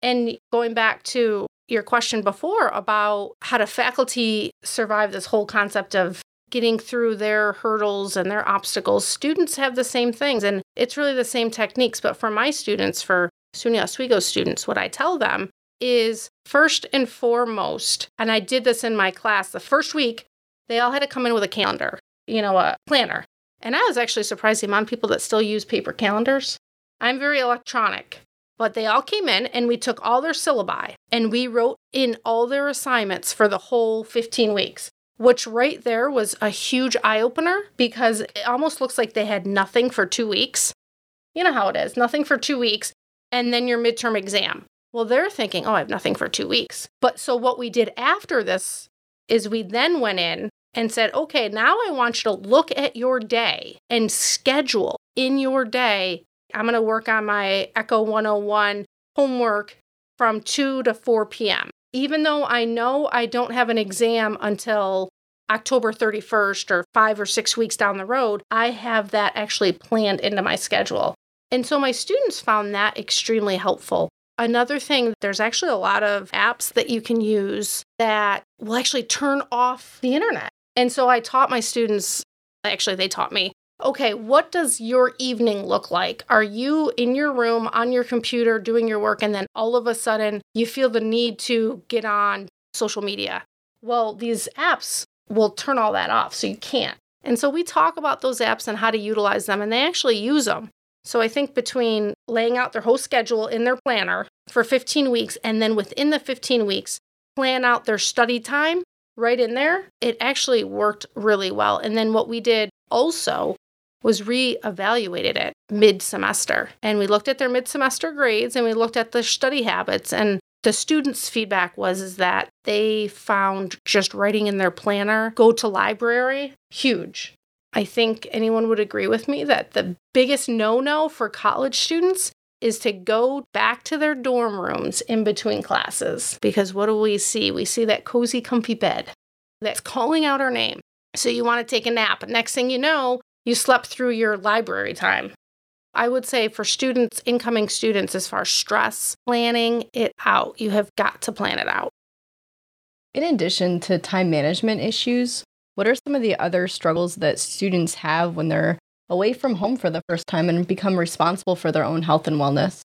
And 0.02 0.38
going 0.52 0.74
back 0.74 1.02
to 1.04 1.46
your 1.68 1.82
question 1.82 2.22
before 2.22 2.68
about 2.68 3.32
how 3.42 3.58
do 3.58 3.66
faculty 3.66 4.50
survive 4.64 5.12
this 5.12 5.26
whole 5.26 5.46
concept 5.46 5.94
of 5.94 6.22
getting 6.50 6.78
through 6.78 7.16
their 7.16 7.52
hurdles 7.54 8.16
and 8.16 8.30
their 8.30 8.48
obstacles, 8.48 9.06
students 9.06 9.56
have 9.56 9.76
the 9.76 9.84
same 9.84 10.12
things. 10.12 10.42
And 10.42 10.62
it's 10.76 10.96
really 10.96 11.14
the 11.14 11.24
same 11.24 11.50
techniques. 11.50 12.00
But 12.00 12.16
for 12.16 12.30
my 12.30 12.50
students, 12.50 13.02
for 13.02 13.30
SUNY 13.54 13.82
Oswego 13.82 14.18
students, 14.18 14.66
what 14.66 14.78
I 14.78 14.88
tell 14.88 15.18
them 15.18 15.50
is 15.80 16.28
first 16.44 16.86
and 16.92 17.08
foremost, 17.08 18.08
and 18.18 18.32
I 18.32 18.40
did 18.40 18.64
this 18.64 18.82
in 18.82 18.96
my 18.96 19.10
class 19.10 19.50
the 19.50 19.60
first 19.60 19.94
week, 19.94 20.24
they 20.68 20.80
all 20.80 20.92
had 20.92 21.02
to 21.02 21.08
come 21.08 21.26
in 21.26 21.34
with 21.34 21.42
a 21.42 21.48
calendar, 21.48 21.98
you 22.26 22.42
know, 22.42 22.56
a 22.58 22.76
planner. 22.86 23.24
And 23.60 23.76
I 23.76 23.82
was 23.82 23.96
actually 23.96 24.24
surprised 24.24 24.62
the 24.62 24.66
amount 24.66 24.84
of 24.84 24.90
people 24.90 25.08
that 25.10 25.22
still 25.22 25.42
use 25.42 25.64
paper 25.64 25.92
calendars. 25.92 26.56
I'm 27.00 27.18
very 27.18 27.38
electronic. 27.38 28.20
But 28.58 28.74
they 28.74 28.86
all 28.86 29.02
came 29.02 29.28
in 29.28 29.46
and 29.46 29.68
we 29.68 29.76
took 29.76 30.04
all 30.04 30.20
their 30.20 30.32
syllabi 30.32 30.94
and 31.10 31.30
we 31.30 31.46
wrote 31.46 31.76
in 31.92 32.18
all 32.24 32.46
their 32.46 32.68
assignments 32.68 33.32
for 33.32 33.48
the 33.48 33.58
whole 33.58 34.02
15 34.04 34.52
weeks, 34.52 34.90
which 35.16 35.46
right 35.46 35.82
there 35.82 36.10
was 36.10 36.34
a 36.40 36.50
huge 36.50 36.96
eye 37.04 37.20
opener 37.20 37.62
because 37.76 38.20
it 38.20 38.46
almost 38.46 38.80
looks 38.80 38.98
like 38.98 39.12
they 39.12 39.26
had 39.26 39.46
nothing 39.46 39.88
for 39.88 40.04
two 40.04 40.28
weeks. 40.28 40.72
You 41.34 41.44
know 41.44 41.52
how 41.52 41.68
it 41.68 41.76
is 41.76 41.96
nothing 41.96 42.24
for 42.24 42.36
two 42.36 42.58
weeks 42.58 42.92
and 43.30 43.54
then 43.54 43.68
your 43.68 43.78
midterm 43.78 44.16
exam. 44.16 44.64
Well, 44.92 45.04
they're 45.04 45.30
thinking, 45.30 45.66
oh, 45.66 45.74
I 45.74 45.78
have 45.78 45.88
nothing 45.88 46.14
for 46.14 46.28
two 46.28 46.48
weeks. 46.48 46.88
But 47.00 47.20
so 47.20 47.36
what 47.36 47.58
we 47.58 47.70
did 47.70 47.92
after 47.96 48.42
this 48.42 48.88
is 49.28 49.48
we 49.48 49.62
then 49.62 50.00
went 50.00 50.18
in 50.18 50.48
and 50.74 50.90
said, 50.90 51.12
okay, 51.14 51.48
now 51.48 51.76
I 51.86 51.90
want 51.92 52.24
you 52.24 52.30
to 52.30 52.36
look 52.36 52.70
at 52.76 52.96
your 52.96 53.20
day 53.20 53.76
and 53.90 54.10
schedule 54.10 54.98
in 55.14 55.38
your 55.38 55.64
day 55.64 56.24
I'm 56.54 56.64
going 56.64 56.74
to 56.74 56.82
work 56.82 57.08
on 57.08 57.26
my 57.26 57.70
Echo 57.76 58.02
101 58.02 58.84
homework 59.16 59.78
from 60.16 60.40
2 60.40 60.82
to 60.84 60.94
4 60.94 61.26
p.m. 61.26 61.70
Even 61.92 62.22
though 62.22 62.44
I 62.44 62.64
know 62.64 63.08
I 63.12 63.26
don't 63.26 63.52
have 63.52 63.70
an 63.70 63.78
exam 63.78 64.36
until 64.40 65.08
October 65.50 65.92
31st 65.92 66.70
or 66.70 66.84
five 66.92 67.18
or 67.18 67.26
six 67.26 67.56
weeks 67.56 67.76
down 67.76 67.96
the 67.96 68.04
road, 68.04 68.42
I 68.50 68.70
have 68.70 69.10
that 69.12 69.32
actually 69.34 69.72
planned 69.72 70.20
into 70.20 70.42
my 70.42 70.56
schedule. 70.56 71.14
And 71.50 71.64
so 71.64 71.78
my 71.78 71.92
students 71.92 72.40
found 72.40 72.74
that 72.74 72.98
extremely 72.98 73.56
helpful. 73.56 74.10
Another 74.36 74.78
thing, 74.78 75.14
there's 75.20 75.40
actually 75.40 75.72
a 75.72 75.76
lot 75.76 76.02
of 76.02 76.30
apps 76.32 76.72
that 76.74 76.90
you 76.90 77.00
can 77.00 77.20
use 77.20 77.82
that 77.98 78.44
will 78.60 78.76
actually 78.76 79.02
turn 79.02 79.42
off 79.50 79.98
the 80.02 80.14
internet. 80.14 80.50
And 80.76 80.92
so 80.92 81.08
I 81.08 81.20
taught 81.20 81.50
my 81.50 81.60
students, 81.60 82.22
actually, 82.62 82.96
they 82.96 83.08
taught 83.08 83.32
me 83.32 83.52
okay, 83.82 84.14
what 84.14 84.50
does 84.50 84.80
your 84.80 85.14
evening 85.18 85.64
look 85.64 85.90
like? 85.90 86.24
Are 86.28 86.42
you 86.42 86.92
in 86.96 87.14
your 87.14 87.32
room 87.32 87.68
on 87.72 87.92
your 87.92 88.04
computer 88.04 88.58
doing 88.58 88.88
your 88.88 88.98
work, 88.98 89.22
and 89.22 89.34
then 89.34 89.46
all 89.54 89.76
of 89.76 89.86
a 89.86 89.94
sudden 89.94 90.42
you 90.54 90.66
feel 90.66 90.90
the 90.90 91.00
need 91.00 91.38
to 91.40 91.82
get 91.88 92.04
on 92.04 92.48
social 92.74 93.02
media? 93.02 93.44
Well, 93.82 94.14
these 94.14 94.48
apps 94.56 95.04
will 95.28 95.50
turn 95.50 95.78
all 95.78 95.92
that 95.92 96.10
off, 96.10 96.34
so 96.34 96.46
you 96.46 96.56
can't. 96.56 96.96
And 97.22 97.38
so 97.38 97.50
we 97.50 97.62
talk 97.62 97.96
about 97.96 98.20
those 98.20 98.40
apps 98.40 98.66
and 98.66 98.78
how 98.78 98.90
to 98.90 98.98
utilize 98.98 99.46
them, 99.46 99.60
and 99.60 99.72
they 99.72 99.84
actually 99.86 100.16
use 100.16 100.46
them. 100.46 100.70
So 101.04 101.20
I 101.20 101.28
think 101.28 101.54
between 101.54 102.14
laying 102.26 102.56
out 102.56 102.72
their 102.72 102.82
whole 102.82 102.98
schedule 102.98 103.46
in 103.46 103.64
their 103.64 103.78
planner 103.84 104.26
for 104.48 104.64
15 104.64 105.10
weeks, 105.10 105.36
and 105.44 105.62
then 105.62 105.76
within 105.76 106.10
the 106.10 106.18
15 106.18 106.66
weeks, 106.66 106.98
plan 107.36 107.64
out 107.64 107.84
their 107.84 107.98
study 107.98 108.40
time 108.40 108.82
right 109.16 109.38
in 109.38 109.54
there, 109.54 109.86
it 110.00 110.16
actually 110.20 110.64
worked 110.64 111.06
really 111.14 111.50
well. 111.50 111.78
And 111.78 111.96
then 111.96 112.12
what 112.12 112.28
we 112.28 112.40
did 112.40 112.70
also 112.90 113.56
was 114.02 114.26
re-evaluated 114.26 115.36
it 115.36 115.52
mid-semester. 115.70 116.70
And 116.82 116.98
we 116.98 117.06
looked 117.06 117.28
at 117.28 117.38
their 117.38 117.48
mid-semester 117.48 118.12
grades 118.12 118.56
and 118.56 118.64
we 118.64 118.74
looked 118.74 118.96
at 118.96 119.12
the 119.12 119.22
study 119.22 119.62
habits. 119.62 120.12
And 120.12 120.40
the 120.62 120.72
students 120.72 121.28
feedback 121.28 121.76
was 121.76 122.00
is 122.00 122.16
that 122.16 122.48
they 122.64 123.08
found 123.08 123.76
just 123.84 124.14
writing 124.14 124.46
in 124.46 124.58
their 124.58 124.70
planner 124.70 125.32
go 125.34 125.52
to 125.52 125.68
library 125.68 126.54
huge. 126.70 127.34
I 127.72 127.84
think 127.84 128.26
anyone 128.30 128.68
would 128.68 128.80
agree 128.80 129.06
with 129.06 129.28
me 129.28 129.44
that 129.44 129.72
the 129.72 129.96
biggest 130.14 130.48
no-no 130.48 131.08
for 131.08 131.28
college 131.28 131.78
students 131.78 132.32
is 132.60 132.78
to 132.80 132.92
go 132.92 133.44
back 133.52 133.84
to 133.84 133.96
their 133.96 134.14
dorm 134.14 134.58
rooms 134.58 135.00
in 135.02 135.22
between 135.22 135.62
classes. 135.62 136.38
Because 136.40 136.74
what 136.74 136.86
do 136.86 136.98
we 136.98 137.18
see? 137.18 137.50
We 137.50 137.64
see 137.64 137.84
that 137.84 138.04
cozy 138.04 138.40
comfy 138.40 138.74
bed 138.74 139.10
that's 139.60 139.80
calling 139.80 140.24
out 140.24 140.40
our 140.40 140.50
name. 140.50 140.80
So 141.14 141.28
you 141.28 141.44
want 141.44 141.66
to 141.66 141.76
take 141.76 141.86
a 141.86 141.90
nap. 141.90 142.26
Next 142.26 142.54
thing 142.54 142.70
you 142.70 142.78
know 142.78 143.20
you 143.48 143.54
slept 143.54 143.86
through 143.86 144.10
your 144.10 144.36
library 144.36 144.92
time. 144.92 145.32
I 145.94 146.06
would 146.08 146.26
say 146.26 146.48
for 146.48 146.64
students, 146.64 147.22
incoming 147.24 147.70
students, 147.70 148.14
as 148.14 148.28
far 148.28 148.42
as 148.42 148.50
stress, 148.50 149.16
planning 149.26 149.86
it 149.94 150.12
out, 150.26 150.60
you 150.60 150.68
have 150.70 150.94
got 150.96 151.22
to 151.22 151.32
plan 151.32 151.58
it 151.58 151.66
out. 151.66 151.88
In 153.14 153.22
addition 153.22 153.80
to 153.80 153.98
time 153.98 154.28
management 154.28 154.82
issues, 154.82 155.44
what 155.76 155.88
are 155.88 155.94
some 155.94 156.14
of 156.14 156.20
the 156.20 156.38
other 156.38 156.68
struggles 156.68 157.16
that 157.16 157.38
students 157.38 157.94
have 157.94 158.36
when 158.36 158.48
they're 158.48 158.78
away 159.08 159.32
from 159.32 159.54
home 159.54 159.78
for 159.78 159.88
the 159.88 160.02
first 160.10 160.26
time 160.26 160.50
and 160.50 160.66
become 160.66 160.98
responsible 160.98 161.56
for 161.56 161.72
their 161.72 161.84
own 161.84 162.02
health 162.02 162.28
and 162.28 162.36
wellness? 162.36 162.82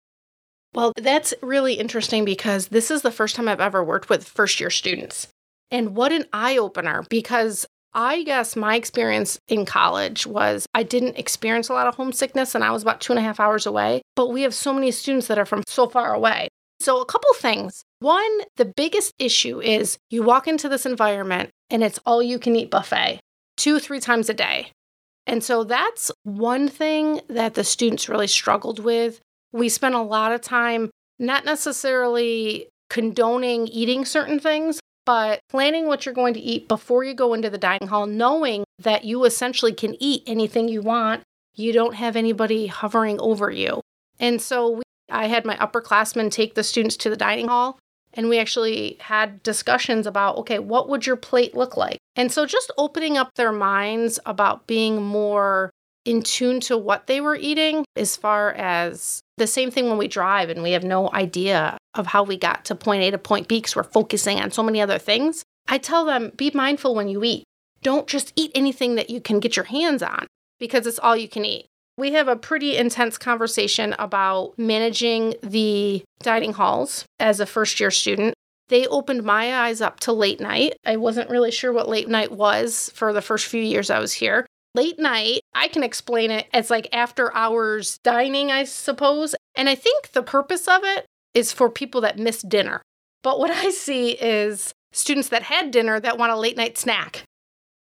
Well, 0.75 0.93
that's 0.95 1.33
really 1.41 1.73
interesting 1.73 2.23
because 2.23 2.67
this 2.67 2.91
is 2.91 3.01
the 3.01 3.11
first 3.11 3.35
time 3.35 3.47
I've 3.47 3.59
ever 3.59 3.83
worked 3.83 4.09
with 4.09 4.27
first 4.27 4.59
year 4.59 4.69
students. 4.69 5.27
And 5.71 5.95
what 5.95 6.11
an 6.11 6.25
eye 6.31 6.57
opener 6.57 7.03
because 7.09 7.65
I 7.93 8.23
guess 8.23 8.55
my 8.55 8.75
experience 8.75 9.37
in 9.47 9.65
college 9.65 10.25
was 10.25 10.65
I 10.73 10.83
didn't 10.83 11.17
experience 11.17 11.69
a 11.69 11.73
lot 11.73 11.87
of 11.87 11.95
homesickness 11.95 12.55
and 12.55 12.63
I 12.63 12.71
was 12.71 12.81
about 12.81 13.01
two 13.01 13.11
and 13.11 13.19
a 13.19 13.23
half 13.23 13.39
hours 13.39 13.65
away. 13.65 14.01
But 14.15 14.29
we 14.29 14.43
have 14.43 14.53
so 14.53 14.73
many 14.73 14.91
students 14.91 15.27
that 15.27 15.37
are 15.37 15.45
from 15.45 15.63
so 15.67 15.87
far 15.87 16.13
away. 16.13 16.47
So, 16.79 16.99
a 16.99 17.05
couple 17.05 17.31
things. 17.35 17.83
One, 17.99 18.41
the 18.57 18.65
biggest 18.65 19.13
issue 19.19 19.61
is 19.61 19.97
you 20.09 20.23
walk 20.23 20.47
into 20.47 20.67
this 20.67 20.85
environment 20.85 21.51
and 21.69 21.83
it's 21.83 21.99
all 22.05 22.23
you 22.23 22.39
can 22.39 22.55
eat 22.55 22.71
buffet 22.71 23.19
two, 23.57 23.77
three 23.77 23.99
times 23.99 24.29
a 24.29 24.33
day. 24.33 24.71
And 25.27 25.43
so 25.43 25.63
that's 25.63 26.11
one 26.23 26.67
thing 26.67 27.21
that 27.27 27.53
the 27.53 27.63
students 27.63 28.09
really 28.09 28.27
struggled 28.27 28.79
with. 28.79 29.19
We 29.53 29.69
spent 29.69 29.93
a 29.93 30.01
lot 30.01 30.31
of 30.31 30.41
time 30.41 30.89
not 31.19 31.45
necessarily 31.45 32.67
condoning 32.89 33.67
eating 33.67 34.03
certain 34.03 34.39
things, 34.39 34.79
but 35.05 35.41
planning 35.49 35.87
what 35.87 36.05
you're 36.05 36.15
going 36.15 36.33
to 36.33 36.39
eat 36.39 36.67
before 36.67 37.03
you 37.03 37.13
go 37.13 37.33
into 37.33 37.49
the 37.49 37.57
dining 37.57 37.87
hall, 37.87 38.05
knowing 38.05 38.63
that 38.79 39.03
you 39.03 39.25
essentially 39.25 39.73
can 39.73 39.95
eat 39.99 40.23
anything 40.27 40.67
you 40.67 40.81
want. 40.81 41.23
You 41.55 41.73
don't 41.73 41.95
have 41.95 42.15
anybody 42.15 42.67
hovering 42.67 43.19
over 43.19 43.51
you. 43.51 43.81
And 44.19 44.41
so 44.41 44.69
we, 44.69 44.83
I 45.09 45.27
had 45.27 45.45
my 45.45 45.55
upperclassmen 45.57 46.31
take 46.31 46.55
the 46.55 46.63
students 46.63 46.95
to 46.97 47.09
the 47.09 47.17
dining 47.17 47.47
hall 47.47 47.79
and 48.13 48.29
we 48.29 48.39
actually 48.39 48.97
had 48.99 49.41
discussions 49.43 50.05
about 50.05 50.37
okay, 50.37 50.59
what 50.59 50.89
would 50.89 51.05
your 51.05 51.15
plate 51.15 51.55
look 51.55 51.77
like? 51.77 51.97
And 52.15 52.31
so 52.31 52.45
just 52.45 52.71
opening 52.77 53.17
up 53.17 53.35
their 53.35 53.51
minds 53.51 54.19
about 54.25 54.67
being 54.67 55.01
more 55.01 55.71
in 56.05 56.21
tune 56.21 56.59
to 56.61 56.77
what 56.77 57.07
they 57.07 57.21
were 57.21 57.35
eating 57.35 57.85
as 57.95 58.15
far 58.15 58.51
as 58.53 59.21
the 59.37 59.47
same 59.47 59.71
thing 59.71 59.87
when 59.89 59.97
we 59.97 60.07
drive 60.07 60.49
and 60.49 60.63
we 60.63 60.71
have 60.71 60.83
no 60.83 61.11
idea 61.13 61.77
of 61.93 62.07
how 62.07 62.23
we 62.23 62.37
got 62.37 62.65
to 62.65 62.75
point 62.75 63.03
A 63.03 63.11
to 63.11 63.17
point 63.17 63.47
B 63.47 63.57
because 63.57 63.75
we're 63.75 63.83
focusing 63.83 64.39
on 64.39 64.51
so 64.51 64.63
many 64.63 64.81
other 64.81 64.97
things. 64.97 65.43
I 65.67 65.77
tell 65.77 66.05
them 66.05 66.31
be 66.35 66.51
mindful 66.53 66.95
when 66.95 67.07
you 67.07 67.23
eat. 67.23 67.43
Don't 67.81 68.07
just 68.07 68.33
eat 68.35 68.51
anything 68.55 68.95
that 68.95 69.09
you 69.09 69.21
can 69.21 69.39
get 69.39 69.55
your 69.55 69.65
hands 69.65 70.03
on 70.03 70.27
because 70.59 70.85
it's 70.85 70.99
all 70.99 71.15
you 71.15 71.27
can 71.27 71.45
eat. 71.45 71.67
We 71.97 72.13
have 72.13 72.27
a 72.27 72.35
pretty 72.35 72.77
intense 72.77 73.17
conversation 73.17 73.95
about 73.99 74.53
managing 74.57 75.35
the 75.43 76.03
dining 76.23 76.53
halls 76.53 77.05
as 77.19 77.39
a 77.39 77.45
first 77.45 77.79
year 77.79 77.91
student. 77.91 78.33
They 78.69 78.87
opened 78.87 79.23
my 79.23 79.53
eyes 79.53 79.81
up 79.81 79.99
to 80.01 80.13
late 80.13 80.39
night. 80.39 80.77
I 80.85 80.95
wasn't 80.95 81.29
really 81.29 81.51
sure 81.51 81.73
what 81.73 81.89
late 81.89 82.07
night 82.07 82.31
was 82.31 82.89
for 82.95 83.11
the 83.11 83.21
first 83.21 83.47
few 83.47 83.61
years 83.61 83.89
I 83.89 83.99
was 83.99 84.13
here 84.13 84.45
late 84.75 84.99
night. 84.99 85.41
I 85.53 85.67
can 85.67 85.83
explain 85.83 86.31
it 86.31 86.47
as 86.53 86.69
like 86.69 86.87
after 86.93 87.35
hours 87.35 87.99
dining, 88.03 88.51
I 88.51 88.63
suppose. 88.63 89.35
And 89.55 89.69
I 89.69 89.75
think 89.75 90.11
the 90.11 90.23
purpose 90.23 90.67
of 90.67 90.81
it 90.83 91.05
is 91.33 91.51
for 91.51 91.69
people 91.69 92.01
that 92.01 92.19
miss 92.19 92.41
dinner. 92.41 92.81
But 93.23 93.39
what 93.39 93.51
I 93.51 93.69
see 93.71 94.11
is 94.11 94.73
students 94.91 95.29
that 95.29 95.43
had 95.43 95.71
dinner 95.71 95.99
that 95.99 96.17
want 96.17 96.31
a 96.31 96.37
late 96.37 96.57
night 96.57 96.77
snack. 96.77 97.23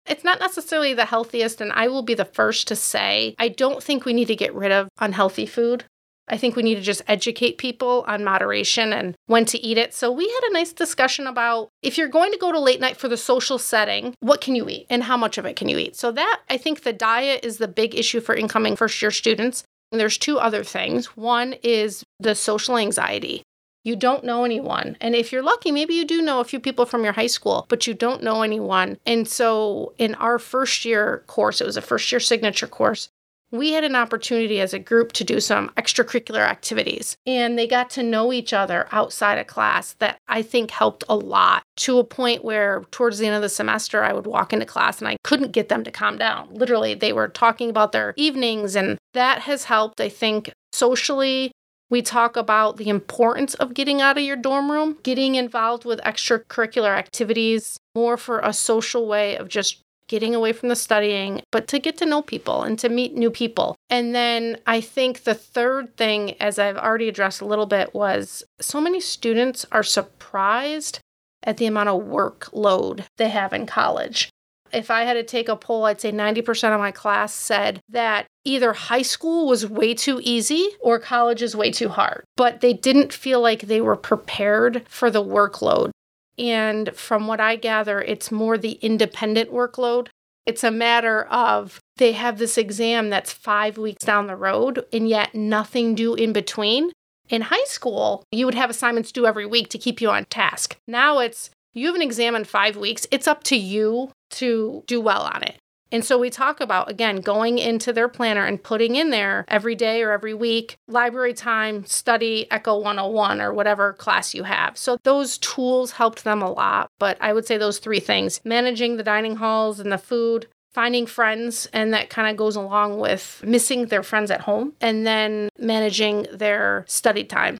It's 0.07 0.23
not 0.23 0.39
necessarily 0.39 0.93
the 0.93 1.05
healthiest, 1.05 1.61
and 1.61 1.71
I 1.71 1.87
will 1.87 2.01
be 2.01 2.15
the 2.15 2.25
first 2.25 2.67
to 2.69 2.75
say 2.75 3.35
I 3.37 3.49
don't 3.49 3.83
think 3.83 4.03
we 4.03 4.13
need 4.13 4.27
to 4.29 4.35
get 4.35 4.53
rid 4.53 4.71
of 4.71 4.89
unhealthy 4.99 5.45
food. 5.45 5.85
I 6.27 6.37
think 6.37 6.55
we 6.55 6.63
need 6.63 6.75
to 6.75 6.81
just 6.81 7.01
educate 7.07 7.57
people 7.57 8.05
on 8.07 8.23
moderation 8.23 8.93
and 8.93 9.15
when 9.27 9.45
to 9.45 9.59
eat 9.59 9.77
it. 9.77 9.93
So 9.93 10.11
we 10.11 10.27
had 10.27 10.49
a 10.49 10.53
nice 10.53 10.71
discussion 10.71 11.27
about 11.27 11.69
if 11.81 11.97
you're 11.97 12.07
going 12.07 12.31
to 12.31 12.37
go 12.37 12.51
to 12.51 12.59
late 12.59 12.79
night 12.79 12.97
for 12.97 13.09
the 13.09 13.17
social 13.17 13.57
setting, 13.57 14.15
what 14.21 14.41
can 14.41 14.55
you 14.55 14.69
eat 14.69 14.87
and 14.89 15.03
how 15.03 15.17
much 15.17 15.37
of 15.37 15.45
it 15.45 15.55
can 15.55 15.67
you 15.67 15.77
eat? 15.77 15.95
So 15.95 16.11
that 16.11 16.41
I 16.49 16.57
think 16.57 16.83
the 16.83 16.93
diet 16.93 17.43
is 17.43 17.57
the 17.57 17.67
big 17.67 17.95
issue 17.95 18.21
for 18.21 18.35
incoming 18.35 18.75
first 18.75 19.01
year 19.01 19.11
students. 19.11 19.63
And 19.91 19.99
there's 19.99 20.17
two 20.17 20.39
other 20.39 20.63
things. 20.63 21.17
One 21.17 21.55
is 21.63 22.05
the 22.19 22.33
social 22.33 22.77
anxiety. 22.77 23.43
You 23.83 23.95
don't 23.95 24.23
know 24.23 24.45
anyone. 24.45 24.95
And 25.01 25.15
if 25.15 25.31
you're 25.31 25.41
lucky, 25.41 25.71
maybe 25.71 25.95
you 25.95 26.05
do 26.05 26.21
know 26.21 26.39
a 26.39 26.45
few 26.45 26.59
people 26.59 26.85
from 26.85 27.03
your 27.03 27.13
high 27.13 27.27
school, 27.27 27.65
but 27.67 27.87
you 27.87 27.93
don't 27.93 28.23
know 28.23 28.43
anyone. 28.43 28.99
And 29.05 29.27
so 29.27 29.93
in 29.97 30.13
our 30.15 30.37
first 30.37 30.85
year 30.85 31.23
course, 31.27 31.59
it 31.59 31.65
was 31.65 31.77
a 31.77 31.81
first 31.81 32.11
year 32.11 32.19
signature 32.19 32.67
course, 32.67 33.09
we 33.51 33.71
had 33.71 33.83
an 33.83 33.95
opportunity 33.95 34.61
as 34.61 34.73
a 34.73 34.79
group 34.79 35.11
to 35.13 35.23
do 35.23 35.39
some 35.39 35.69
extracurricular 35.77 36.39
activities. 36.39 37.17
And 37.25 37.57
they 37.57 37.67
got 37.67 37.89
to 37.91 38.03
know 38.03 38.31
each 38.31 38.53
other 38.53 38.87
outside 38.91 39.37
of 39.37 39.47
class 39.47 39.93
that 39.99 40.17
I 40.27 40.41
think 40.41 40.71
helped 40.71 41.03
a 41.09 41.15
lot 41.15 41.63
to 41.77 41.99
a 41.99 42.03
point 42.03 42.45
where 42.45 42.83
towards 42.91 43.19
the 43.19 43.27
end 43.27 43.35
of 43.35 43.41
the 43.41 43.49
semester, 43.49 44.03
I 44.03 44.13
would 44.13 44.27
walk 44.27 44.53
into 44.53 44.65
class 44.65 44.99
and 44.99 45.07
I 45.07 45.17
couldn't 45.23 45.51
get 45.51 45.69
them 45.69 45.83
to 45.83 45.91
calm 45.91 46.17
down. 46.17 46.47
Literally, 46.53 46.93
they 46.93 47.13
were 47.13 47.27
talking 47.27 47.69
about 47.69 47.91
their 47.91 48.13
evenings, 48.15 48.75
and 48.75 48.97
that 49.13 49.39
has 49.39 49.65
helped, 49.65 49.99
I 49.99 50.09
think, 50.09 50.51
socially. 50.71 51.51
We 51.89 52.01
talk 52.01 52.37
about 52.37 52.77
the 52.77 52.87
importance 52.87 53.53
of 53.55 53.73
getting 53.73 53.99
out 53.99 54.17
of 54.17 54.23
your 54.23 54.37
dorm 54.37 54.71
room, 54.71 54.97
getting 55.03 55.35
involved 55.35 55.83
with 55.83 55.99
extracurricular 56.01 56.95
activities, 56.95 57.77
more 57.95 58.15
for 58.15 58.39
a 58.39 58.53
social 58.53 59.07
way 59.07 59.35
of 59.35 59.49
just 59.49 59.81
getting 60.11 60.35
away 60.35 60.51
from 60.51 60.67
the 60.67 60.75
studying, 60.75 61.41
but 61.53 61.69
to 61.69 61.79
get 61.79 61.97
to 61.97 62.05
know 62.05 62.21
people 62.21 62.63
and 62.63 62.77
to 62.77 62.89
meet 62.89 63.15
new 63.15 63.31
people. 63.31 63.77
And 63.89 64.13
then 64.13 64.57
I 64.67 64.81
think 64.81 65.23
the 65.23 65.33
third 65.33 65.95
thing, 65.95 66.33
as 66.41 66.59
I've 66.59 66.75
already 66.75 67.07
addressed 67.07 67.39
a 67.39 67.45
little 67.45 67.65
bit, 67.65 67.95
was 67.95 68.43
so 68.59 68.81
many 68.81 68.99
students 68.99 69.65
are 69.71 69.83
surprised 69.83 70.99
at 71.43 71.55
the 71.55 71.65
amount 71.65 71.87
of 71.87 72.01
workload 72.01 73.05
they 73.15 73.29
have 73.29 73.53
in 73.53 73.65
college. 73.65 74.29
If 74.73 74.91
I 74.91 75.03
had 75.03 75.13
to 75.13 75.23
take 75.23 75.47
a 75.47 75.55
poll, 75.55 75.85
I'd 75.85 76.01
say 76.01 76.11
90% 76.11 76.73
of 76.73 76.79
my 76.79 76.91
class 76.91 77.33
said 77.33 77.79
that 77.87 78.25
either 78.43 78.73
high 78.73 79.03
school 79.03 79.47
was 79.47 79.65
way 79.65 79.93
too 79.93 80.19
easy 80.23 80.67
or 80.81 80.99
college 80.99 81.41
is 81.41 81.55
way 81.55 81.71
too 81.71 81.87
hard. 81.87 82.25
But 82.35 82.59
they 82.59 82.73
didn't 82.73 83.13
feel 83.13 83.39
like 83.39 83.61
they 83.61 83.79
were 83.79 83.95
prepared 83.95 84.83
for 84.89 85.09
the 85.09 85.23
workload. 85.23 85.91
And 86.37 86.95
from 86.95 87.27
what 87.27 87.39
I 87.39 87.55
gather, 87.55 88.01
it's 88.01 88.31
more 88.31 88.57
the 88.57 88.73
independent 88.73 89.51
workload. 89.51 90.07
It's 90.45 90.63
a 90.63 90.71
matter 90.71 91.23
of 91.25 91.79
they 91.97 92.13
have 92.13 92.37
this 92.37 92.57
exam 92.57 93.09
that's 93.09 93.31
five 93.31 93.77
weeks 93.77 94.03
down 94.03 94.27
the 94.27 94.35
road 94.35 94.85
and 94.91 95.07
yet 95.07 95.35
nothing 95.35 95.93
due 95.93 96.15
in 96.15 96.33
between. 96.33 96.91
In 97.29 97.43
high 97.43 97.63
school, 97.65 98.23
you 98.31 98.45
would 98.45 98.55
have 98.55 98.69
assignments 98.69 99.11
due 99.11 99.25
every 99.25 99.45
week 99.45 99.69
to 99.69 99.77
keep 99.77 100.01
you 100.01 100.09
on 100.09 100.25
task. 100.25 100.77
Now 100.87 101.19
it's 101.19 101.51
you 101.73 101.87
have 101.87 101.95
an 101.95 102.01
exam 102.01 102.35
in 102.35 102.43
five 102.43 102.75
weeks. 102.75 103.07
It's 103.11 103.27
up 103.27 103.43
to 103.45 103.55
you 103.55 104.11
to 104.31 104.83
do 104.87 104.99
well 104.99 105.21
on 105.21 105.43
it. 105.43 105.57
And 105.91 106.05
so 106.05 106.17
we 106.17 106.29
talk 106.29 106.61
about, 106.61 106.89
again, 106.89 107.17
going 107.17 107.57
into 107.57 107.91
their 107.91 108.07
planner 108.07 108.45
and 108.45 108.61
putting 108.61 108.95
in 108.95 109.09
there 109.09 109.45
every 109.47 109.75
day 109.75 110.01
or 110.01 110.11
every 110.11 110.33
week 110.33 110.77
library 110.87 111.33
time, 111.33 111.85
study 111.85 112.49
Echo 112.51 112.77
101 112.77 113.41
or 113.41 113.53
whatever 113.53 113.93
class 113.93 114.33
you 114.33 114.43
have. 114.43 114.77
So 114.77 114.97
those 115.03 115.37
tools 115.37 115.91
helped 115.91 116.23
them 116.23 116.41
a 116.41 116.51
lot. 116.51 116.89
But 116.99 117.17
I 117.19 117.33
would 117.33 117.45
say 117.45 117.57
those 117.57 117.79
three 117.79 117.99
things 117.99 118.39
managing 118.45 118.97
the 118.97 119.03
dining 119.03 119.35
halls 119.35 119.79
and 119.79 119.91
the 119.91 119.97
food, 119.97 120.47
finding 120.71 121.05
friends, 121.05 121.67
and 121.73 121.93
that 121.93 122.09
kind 122.09 122.29
of 122.29 122.37
goes 122.37 122.55
along 122.55 122.99
with 122.99 123.41
missing 123.45 123.87
their 123.87 124.03
friends 124.03 124.31
at 124.31 124.41
home 124.41 124.73
and 124.79 125.05
then 125.05 125.49
managing 125.59 126.27
their 126.31 126.85
study 126.87 127.25
time. 127.25 127.57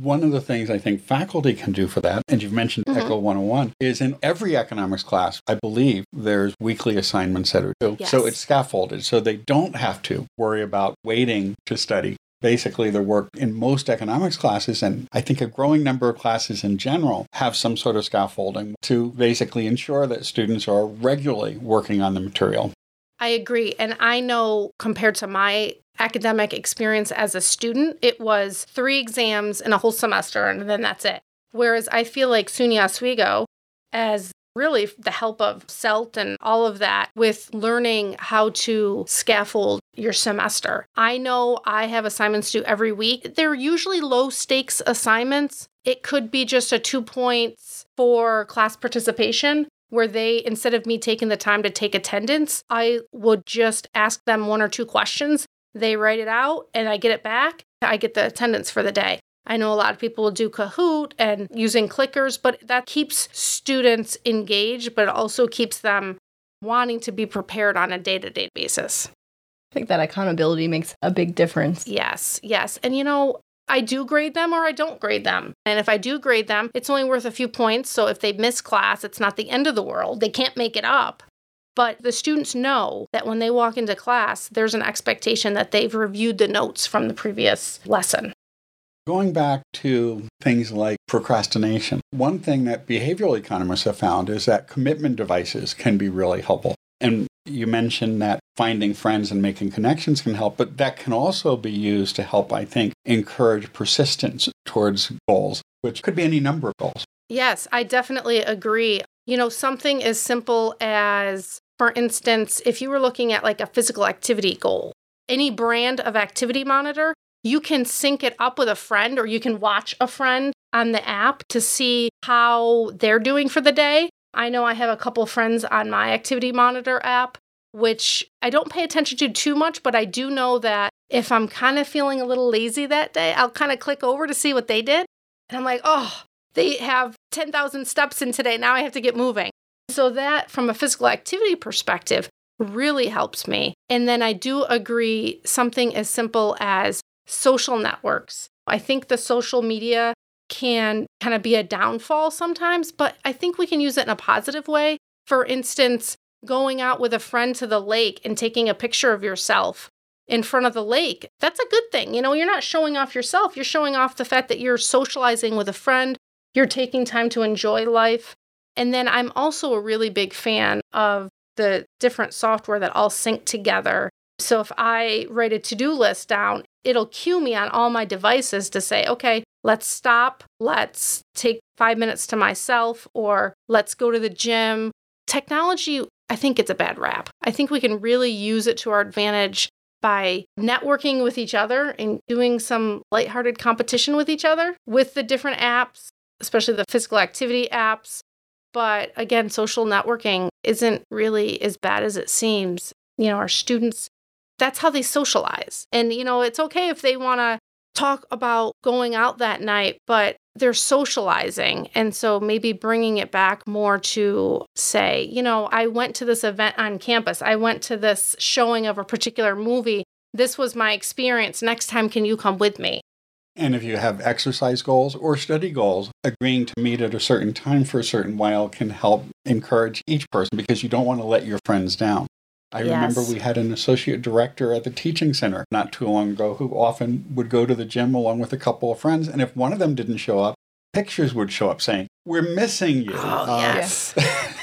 One 0.00 0.24
of 0.24 0.32
the 0.32 0.40
things 0.40 0.70
I 0.70 0.78
think 0.78 1.00
faculty 1.02 1.54
can 1.54 1.72
do 1.72 1.86
for 1.86 2.00
that, 2.00 2.22
and 2.28 2.42
you've 2.42 2.52
mentioned 2.52 2.86
Mhm. 2.86 2.96
ECHO 2.96 3.18
101, 3.18 3.72
is 3.78 4.00
in 4.00 4.16
every 4.22 4.56
economics 4.56 5.02
class, 5.02 5.40
I 5.46 5.54
believe 5.54 6.04
there's 6.12 6.54
weekly 6.60 6.96
assignments 6.96 7.52
that 7.52 7.64
are 7.64 7.74
due. 7.78 7.96
So 8.04 8.26
it's 8.26 8.38
scaffolded, 8.38 9.04
so 9.04 9.20
they 9.20 9.36
don't 9.36 9.76
have 9.76 10.02
to 10.02 10.26
worry 10.36 10.62
about 10.62 10.94
waiting 11.04 11.54
to 11.66 11.76
study. 11.76 12.16
Basically, 12.40 12.90
the 12.90 13.02
work 13.02 13.28
in 13.36 13.54
most 13.54 13.88
economics 13.88 14.36
classes, 14.36 14.82
and 14.82 15.06
I 15.12 15.20
think 15.20 15.40
a 15.40 15.46
growing 15.46 15.82
number 15.82 16.08
of 16.08 16.18
classes 16.18 16.64
in 16.64 16.76
general, 16.76 17.26
have 17.34 17.56
some 17.56 17.76
sort 17.76 17.96
of 17.96 18.04
scaffolding 18.04 18.74
to 18.82 19.10
basically 19.12 19.66
ensure 19.66 20.06
that 20.06 20.26
students 20.26 20.68
are 20.68 20.86
regularly 20.86 21.56
working 21.56 22.02
on 22.02 22.14
the 22.14 22.20
material. 22.20 22.72
I 23.20 23.28
agree. 23.28 23.74
And 23.78 23.96
I 24.00 24.20
know 24.20 24.72
compared 24.78 25.14
to 25.16 25.26
my 25.26 25.76
academic 25.98 26.52
experience 26.52 27.12
as 27.12 27.34
a 27.34 27.40
student, 27.40 27.98
it 28.02 28.20
was 28.20 28.64
three 28.68 28.98
exams 28.98 29.60
in 29.60 29.72
a 29.72 29.78
whole 29.78 29.92
semester 29.92 30.46
and 30.46 30.68
then 30.68 30.82
that's 30.82 31.04
it. 31.04 31.22
Whereas 31.52 31.88
I 31.88 32.04
feel 32.04 32.28
like 32.28 32.48
SUNY 32.48 32.82
Oswego, 32.82 33.46
as 33.92 34.32
really 34.56 34.88
the 34.98 35.10
help 35.10 35.40
of 35.40 35.66
CELT 35.66 36.16
and 36.16 36.36
all 36.40 36.66
of 36.66 36.78
that 36.78 37.10
with 37.16 37.50
learning 37.52 38.16
how 38.18 38.50
to 38.50 39.04
scaffold 39.08 39.80
your 39.96 40.12
semester. 40.12 40.86
I 40.96 41.18
know 41.18 41.58
I 41.64 41.86
have 41.86 42.04
assignments 42.04 42.52
due 42.52 42.62
every 42.62 42.92
week. 42.92 43.34
They're 43.34 43.54
usually 43.54 44.00
low 44.00 44.30
stakes 44.30 44.80
assignments. 44.86 45.68
It 45.84 46.02
could 46.02 46.30
be 46.30 46.44
just 46.44 46.72
a 46.72 46.78
two 46.78 47.02
points 47.02 47.84
for 47.96 48.44
class 48.46 48.76
participation 48.76 49.68
where 49.90 50.08
they, 50.08 50.42
instead 50.44 50.74
of 50.74 50.86
me 50.86 50.98
taking 50.98 51.28
the 51.28 51.36
time 51.36 51.62
to 51.62 51.70
take 51.70 51.94
attendance, 51.94 52.64
I 52.68 53.00
would 53.12 53.46
just 53.46 53.88
ask 53.94 54.24
them 54.24 54.46
one 54.46 54.62
or 54.62 54.68
two 54.68 54.86
questions. 54.86 55.46
They 55.74 55.96
write 55.96 56.20
it 56.20 56.28
out 56.28 56.68
and 56.72 56.88
I 56.88 56.96
get 56.96 57.10
it 57.12 57.22
back. 57.22 57.64
I 57.82 57.96
get 57.96 58.14
the 58.14 58.26
attendance 58.26 58.70
for 58.70 58.82
the 58.82 58.92
day. 58.92 59.20
I 59.46 59.56
know 59.56 59.72
a 59.72 59.74
lot 59.74 59.92
of 59.92 59.98
people 59.98 60.24
will 60.24 60.30
do 60.30 60.48
Kahoot 60.48 61.12
and 61.18 61.48
using 61.52 61.88
clickers, 61.88 62.40
but 62.40 62.66
that 62.66 62.86
keeps 62.86 63.28
students 63.32 64.16
engaged, 64.24 64.94
but 64.94 65.02
it 65.02 65.08
also 65.08 65.46
keeps 65.46 65.78
them 65.78 66.16
wanting 66.62 67.00
to 67.00 67.12
be 67.12 67.26
prepared 67.26 67.76
on 67.76 67.92
a 67.92 67.98
day 67.98 68.18
to 68.18 68.30
day 68.30 68.48
basis. 68.54 69.08
I 69.70 69.74
think 69.74 69.88
that 69.88 70.00
accountability 70.00 70.68
makes 70.68 70.94
a 71.02 71.10
big 71.10 71.34
difference. 71.34 71.86
Yes, 71.86 72.40
yes. 72.42 72.78
And 72.82 72.96
you 72.96 73.04
know, 73.04 73.40
I 73.68 73.80
do 73.80 74.04
grade 74.04 74.34
them 74.34 74.52
or 74.52 74.60
I 74.60 74.72
don't 74.72 75.00
grade 75.00 75.24
them. 75.24 75.52
And 75.66 75.78
if 75.78 75.88
I 75.88 75.96
do 75.96 76.18
grade 76.18 76.48
them, 76.48 76.70
it's 76.74 76.88
only 76.88 77.04
worth 77.04 77.24
a 77.24 77.30
few 77.30 77.48
points. 77.48 77.90
So 77.90 78.06
if 78.06 78.20
they 78.20 78.32
miss 78.32 78.60
class, 78.60 79.04
it's 79.04 79.20
not 79.20 79.36
the 79.36 79.50
end 79.50 79.66
of 79.66 79.74
the 79.74 79.82
world. 79.82 80.20
They 80.20 80.28
can't 80.28 80.56
make 80.56 80.76
it 80.76 80.84
up. 80.84 81.22
But 81.76 82.02
the 82.02 82.12
students 82.12 82.54
know 82.54 83.08
that 83.12 83.26
when 83.26 83.40
they 83.40 83.50
walk 83.50 83.76
into 83.76 83.96
class, 83.96 84.48
there's 84.48 84.74
an 84.74 84.82
expectation 84.82 85.54
that 85.54 85.72
they've 85.72 85.94
reviewed 85.94 86.38
the 86.38 86.48
notes 86.48 86.86
from 86.86 87.08
the 87.08 87.14
previous 87.14 87.84
lesson. 87.86 88.32
Going 89.06 89.32
back 89.32 89.62
to 89.74 90.26
things 90.40 90.72
like 90.72 90.96
procrastination, 91.08 92.00
one 92.10 92.38
thing 92.38 92.64
that 92.64 92.86
behavioral 92.86 93.36
economists 93.36 93.84
have 93.84 93.98
found 93.98 94.30
is 94.30 94.46
that 94.46 94.68
commitment 94.68 95.16
devices 95.16 95.74
can 95.74 95.98
be 95.98 96.08
really 96.08 96.40
helpful. 96.40 96.74
And 97.00 97.26
you 97.44 97.66
mentioned 97.66 98.22
that 98.22 98.40
finding 98.56 98.94
friends 98.94 99.30
and 99.30 99.42
making 99.42 99.72
connections 99.72 100.22
can 100.22 100.34
help, 100.34 100.56
but 100.56 100.78
that 100.78 100.96
can 100.96 101.12
also 101.12 101.56
be 101.56 101.70
used 101.70 102.16
to 102.16 102.22
help, 102.22 102.52
I 102.52 102.64
think, 102.64 102.94
encourage 103.04 103.72
persistence 103.74 104.48
towards 104.64 105.12
goals, 105.28 105.60
which 105.82 106.02
could 106.02 106.16
be 106.16 106.22
any 106.22 106.40
number 106.40 106.68
of 106.68 106.74
goals. 106.78 107.04
Yes, 107.28 107.68
I 107.72 107.82
definitely 107.82 108.38
agree. 108.38 109.02
You 109.26 109.36
know, 109.36 109.50
something 109.50 110.02
as 110.02 110.20
simple 110.20 110.76
as, 110.80 111.58
for 111.84 111.92
instance, 111.96 112.62
if 112.64 112.80
you 112.80 112.88
were 112.88 112.98
looking 112.98 113.30
at 113.30 113.44
like 113.44 113.60
a 113.60 113.66
physical 113.66 114.06
activity 114.06 114.54
goal, 114.54 114.94
any 115.28 115.50
brand 115.50 116.00
of 116.00 116.16
activity 116.16 116.64
monitor, 116.64 117.12
you 117.42 117.60
can 117.60 117.84
sync 117.84 118.24
it 118.24 118.34
up 118.38 118.58
with 118.58 118.70
a 118.70 118.74
friend 118.74 119.18
or 119.18 119.26
you 119.26 119.38
can 119.38 119.60
watch 119.60 119.94
a 120.00 120.06
friend 120.06 120.54
on 120.72 120.92
the 120.92 121.06
app 121.06 121.46
to 121.50 121.60
see 121.60 122.08
how 122.22 122.90
they're 122.94 123.18
doing 123.18 123.50
for 123.50 123.60
the 123.60 123.70
day. 123.70 124.08
I 124.32 124.48
know 124.48 124.64
I 124.64 124.72
have 124.72 124.88
a 124.88 124.96
couple 124.96 125.26
friends 125.26 125.62
on 125.62 125.90
my 125.90 126.10
activity 126.12 126.52
monitor 126.52 127.02
app, 127.04 127.36
which 127.72 128.26
I 128.40 128.48
don't 128.48 128.72
pay 128.72 128.82
attention 128.82 129.18
to 129.18 129.28
too 129.28 129.54
much, 129.54 129.82
but 129.82 129.94
I 129.94 130.06
do 130.06 130.30
know 130.30 130.58
that 130.60 130.88
if 131.10 131.30
I'm 131.30 131.48
kind 131.48 131.78
of 131.78 131.86
feeling 131.86 132.18
a 132.18 132.24
little 132.24 132.48
lazy 132.48 132.86
that 132.86 133.12
day, 133.12 133.34
I'll 133.34 133.50
kind 133.50 133.72
of 133.72 133.78
click 133.78 134.02
over 134.02 134.26
to 134.26 134.32
see 134.32 134.54
what 134.54 134.68
they 134.68 134.80
did. 134.80 135.04
And 135.50 135.58
I'm 135.58 135.64
like, 135.64 135.82
oh, 135.84 136.22
they 136.54 136.78
have 136.78 137.14
10,000 137.32 137.86
steps 137.86 138.22
in 138.22 138.32
today. 138.32 138.56
Now 138.56 138.72
I 138.72 138.80
have 138.80 138.92
to 138.92 139.02
get 139.02 139.14
moving. 139.14 139.50
So, 139.90 140.10
that 140.10 140.50
from 140.50 140.68
a 140.68 140.74
physical 140.74 141.08
activity 141.08 141.54
perspective 141.54 142.28
really 142.58 143.08
helps 143.08 143.46
me. 143.46 143.74
And 143.88 144.08
then 144.08 144.22
I 144.22 144.32
do 144.32 144.64
agree 144.64 145.40
something 145.44 145.94
as 145.94 146.08
simple 146.08 146.56
as 146.60 147.00
social 147.26 147.78
networks. 147.78 148.48
I 148.66 148.78
think 148.78 149.08
the 149.08 149.18
social 149.18 149.62
media 149.62 150.14
can 150.48 151.06
kind 151.20 151.34
of 151.34 151.42
be 151.42 151.54
a 151.54 151.62
downfall 151.62 152.30
sometimes, 152.30 152.92
but 152.92 153.16
I 153.24 153.32
think 153.32 153.58
we 153.58 153.66
can 153.66 153.80
use 153.80 153.98
it 153.98 154.04
in 154.04 154.10
a 154.10 154.16
positive 154.16 154.68
way. 154.68 154.98
For 155.26 155.44
instance, 155.44 156.16
going 156.44 156.80
out 156.80 157.00
with 157.00 157.14
a 157.14 157.18
friend 157.18 157.54
to 157.56 157.66
the 157.66 157.80
lake 157.80 158.20
and 158.24 158.36
taking 158.36 158.68
a 158.68 158.74
picture 158.74 159.12
of 159.12 159.24
yourself 159.24 159.88
in 160.26 160.42
front 160.42 160.66
of 160.66 160.74
the 160.74 160.84
lake, 160.84 161.28
that's 161.40 161.60
a 161.60 161.68
good 161.70 161.84
thing. 161.90 162.14
You 162.14 162.22
know, 162.22 162.32
you're 162.34 162.46
not 162.46 162.62
showing 162.62 162.96
off 162.96 163.14
yourself, 163.14 163.56
you're 163.56 163.64
showing 163.64 163.96
off 163.96 164.16
the 164.16 164.24
fact 164.24 164.48
that 164.48 164.60
you're 164.60 164.78
socializing 164.78 165.56
with 165.56 165.68
a 165.68 165.72
friend, 165.72 166.16
you're 166.54 166.66
taking 166.66 167.04
time 167.04 167.28
to 167.30 167.42
enjoy 167.42 167.88
life. 167.90 168.34
And 168.76 168.92
then 168.92 169.08
I'm 169.08 169.32
also 169.36 169.74
a 169.74 169.80
really 169.80 170.10
big 170.10 170.32
fan 170.32 170.80
of 170.92 171.28
the 171.56 171.86
different 172.00 172.34
software 172.34 172.80
that 172.80 172.94
all 172.94 173.10
sync 173.10 173.44
together. 173.44 174.10
So 174.38 174.60
if 174.60 174.72
I 174.76 175.26
write 175.30 175.52
a 175.52 175.58
to 175.60 175.74
do 175.74 175.92
list 175.92 176.28
down, 176.28 176.64
it'll 176.82 177.06
cue 177.06 177.40
me 177.40 177.54
on 177.54 177.68
all 177.68 177.90
my 177.90 178.04
devices 178.04 178.68
to 178.70 178.80
say, 178.80 179.06
okay, 179.06 179.44
let's 179.62 179.86
stop, 179.86 180.44
let's 180.58 181.22
take 181.34 181.60
five 181.76 181.98
minutes 181.98 182.26
to 182.28 182.36
myself, 182.36 183.06
or 183.14 183.54
let's 183.68 183.94
go 183.94 184.10
to 184.10 184.18
the 184.18 184.28
gym. 184.28 184.90
Technology, 185.26 186.02
I 186.28 186.36
think 186.36 186.58
it's 186.58 186.70
a 186.70 186.74
bad 186.74 186.98
rap. 186.98 187.30
I 187.42 187.50
think 187.52 187.70
we 187.70 187.80
can 187.80 188.00
really 188.00 188.30
use 188.30 188.66
it 188.66 188.76
to 188.78 188.90
our 188.90 189.00
advantage 189.00 189.68
by 190.02 190.44
networking 190.58 191.22
with 191.22 191.38
each 191.38 191.54
other 191.54 191.90
and 191.98 192.20
doing 192.28 192.58
some 192.58 193.02
lighthearted 193.10 193.58
competition 193.58 194.16
with 194.16 194.28
each 194.28 194.44
other 194.44 194.76
with 194.86 195.14
the 195.14 195.22
different 195.22 195.60
apps, 195.60 196.08
especially 196.40 196.74
the 196.74 196.84
physical 196.88 197.18
activity 197.18 197.68
apps. 197.72 198.20
But 198.74 199.12
again, 199.16 199.48
social 199.48 199.86
networking 199.86 200.48
isn't 200.64 201.04
really 201.10 201.62
as 201.62 201.78
bad 201.78 202.02
as 202.02 202.18
it 202.18 202.28
seems. 202.28 202.92
You 203.16 203.28
know, 203.28 203.36
our 203.36 203.48
students, 203.48 204.08
that's 204.58 204.80
how 204.80 204.90
they 204.90 205.02
socialize. 205.02 205.86
And, 205.92 206.12
you 206.12 206.24
know, 206.24 206.42
it's 206.42 206.58
okay 206.58 206.88
if 206.88 207.00
they 207.00 207.16
want 207.16 207.38
to 207.38 207.58
talk 207.94 208.26
about 208.32 208.74
going 208.82 209.14
out 209.14 209.38
that 209.38 209.60
night, 209.60 209.98
but 210.06 210.36
they're 210.56 210.74
socializing. 210.74 211.88
And 211.94 212.14
so 212.14 212.40
maybe 212.40 212.72
bringing 212.72 213.18
it 213.18 213.30
back 213.30 213.66
more 213.68 213.98
to 214.00 214.66
say, 214.74 215.22
you 215.22 215.42
know, 215.42 215.66
I 215.66 215.86
went 215.86 216.16
to 216.16 216.24
this 216.24 216.42
event 216.42 216.76
on 216.76 216.98
campus, 216.98 217.40
I 217.40 217.56
went 217.56 217.82
to 217.84 217.96
this 217.96 218.34
showing 218.40 218.86
of 218.86 218.98
a 218.98 219.04
particular 219.04 219.54
movie. 219.54 220.02
This 220.32 220.58
was 220.58 220.74
my 220.74 220.92
experience. 220.92 221.62
Next 221.62 221.86
time, 221.86 222.08
can 222.08 222.24
you 222.24 222.36
come 222.36 222.58
with 222.58 222.80
me? 222.80 223.00
And 223.56 223.74
if 223.74 223.84
you 223.84 223.96
have 223.96 224.20
exercise 224.20 224.82
goals 224.82 225.14
or 225.14 225.36
study 225.36 225.70
goals, 225.70 226.10
agreeing 226.24 226.66
to 226.66 226.74
meet 226.78 227.00
at 227.00 227.14
a 227.14 227.20
certain 227.20 227.52
time 227.52 227.84
for 227.84 228.00
a 228.00 228.04
certain 228.04 228.36
while 228.36 228.68
can 228.68 228.90
help 228.90 229.26
encourage 229.44 230.02
each 230.06 230.28
person 230.30 230.56
because 230.56 230.82
you 230.82 230.88
don't 230.88 231.06
want 231.06 231.20
to 231.20 231.26
let 231.26 231.46
your 231.46 231.58
friends 231.64 231.94
down. 231.94 232.26
I 232.72 232.80
remember 232.80 233.22
we 233.22 233.38
had 233.38 233.56
an 233.56 233.72
associate 233.72 234.20
director 234.20 234.72
at 234.74 234.82
the 234.82 234.90
teaching 234.90 235.32
center 235.32 235.64
not 235.70 235.92
too 235.92 236.06
long 236.08 236.30
ago 236.30 236.54
who 236.54 236.76
often 236.76 237.24
would 237.32 237.48
go 237.48 237.64
to 237.66 237.74
the 237.74 237.84
gym 237.84 238.12
along 238.14 238.40
with 238.40 238.52
a 238.52 238.56
couple 238.56 238.90
of 238.90 238.98
friends. 238.98 239.28
And 239.28 239.40
if 239.40 239.56
one 239.56 239.72
of 239.72 239.78
them 239.78 239.94
didn't 239.94 240.16
show 240.16 240.40
up, 240.40 240.56
pictures 240.92 241.32
would 241.32 241.52
show 241.52 241.70
up 241.70 241.80
saying, 241.80 242.08
We're 242.24 242.42
missing 242.42 243.02
you. 243.02 243.12
Oh, 243.14 243.44
Uh, 243.48 243.74
yes. 243.76 244.14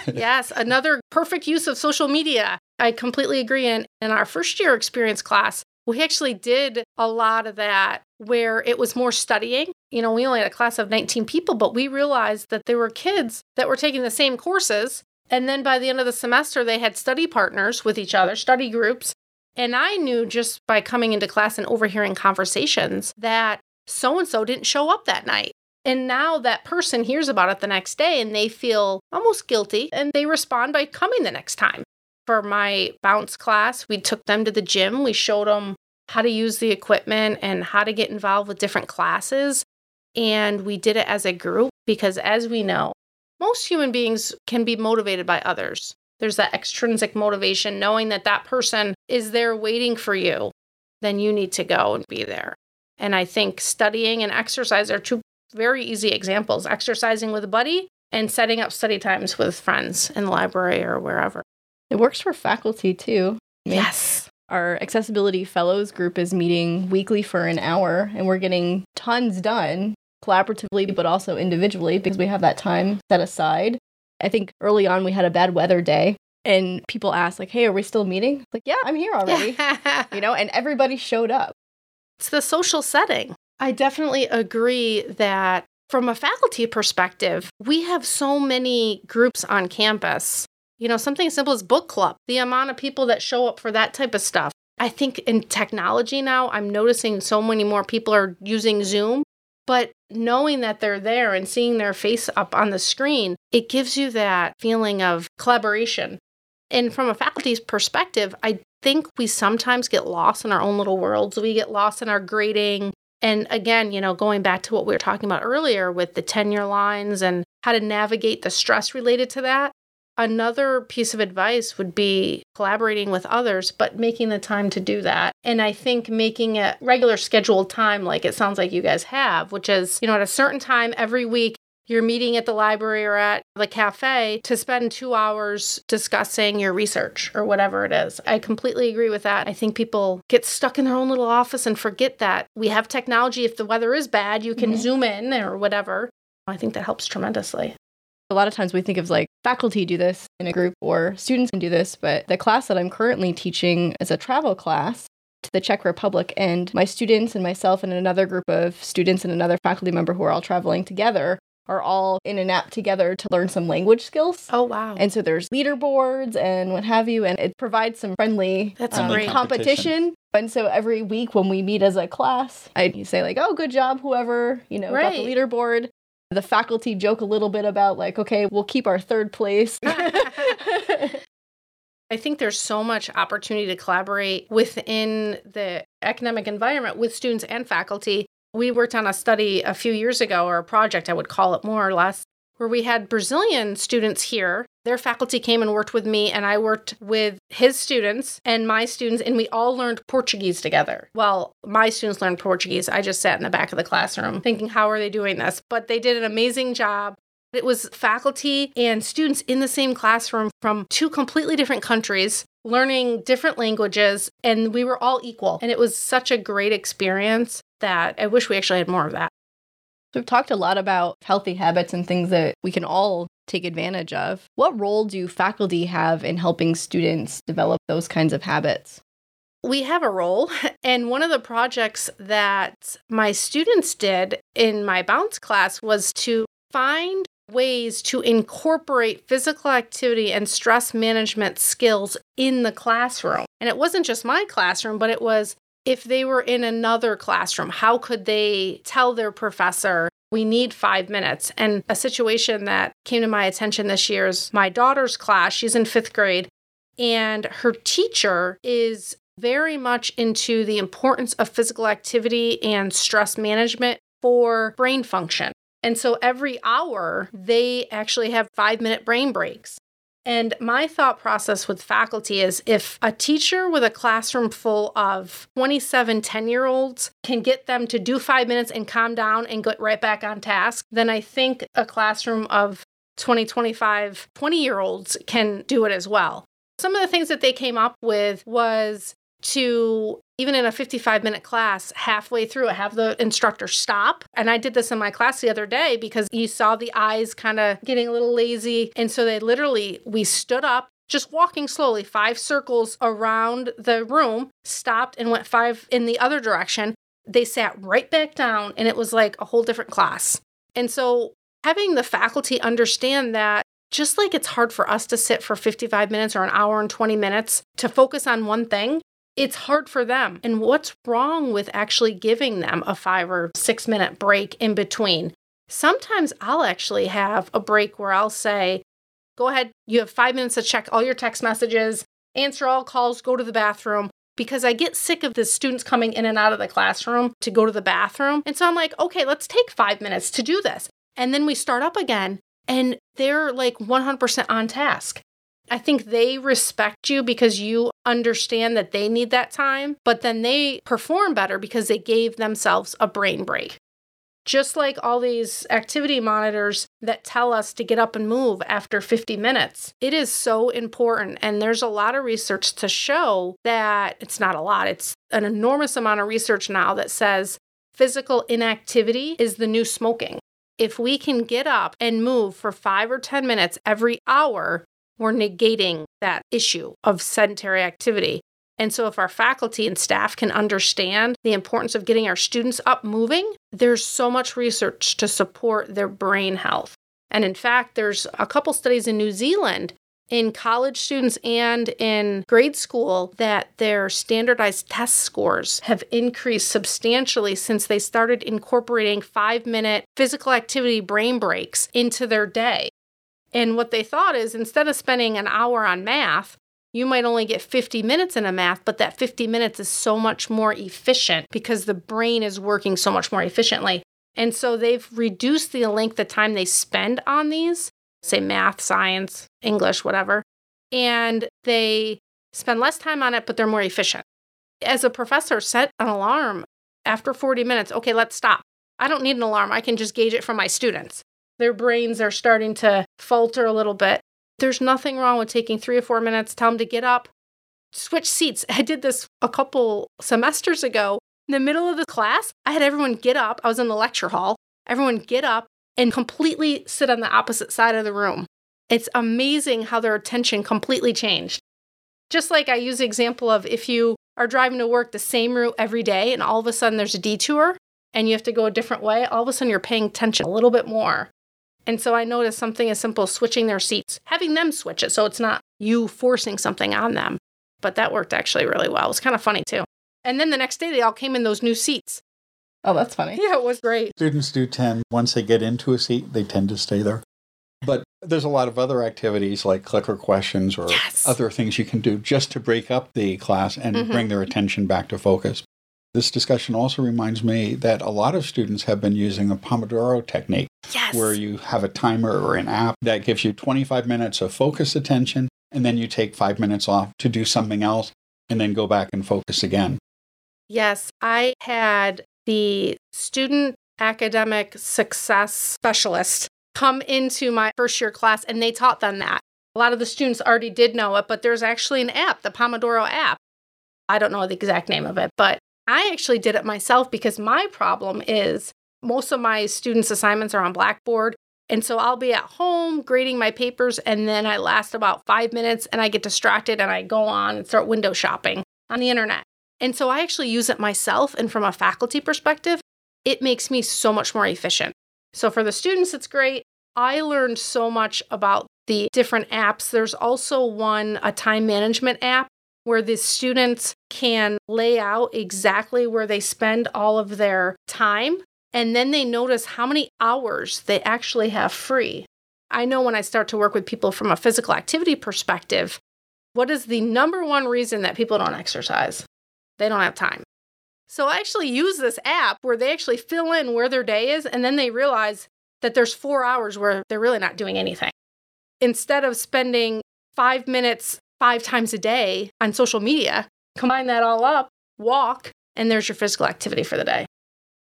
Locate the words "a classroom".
273.84-274.52, 281.74-282.46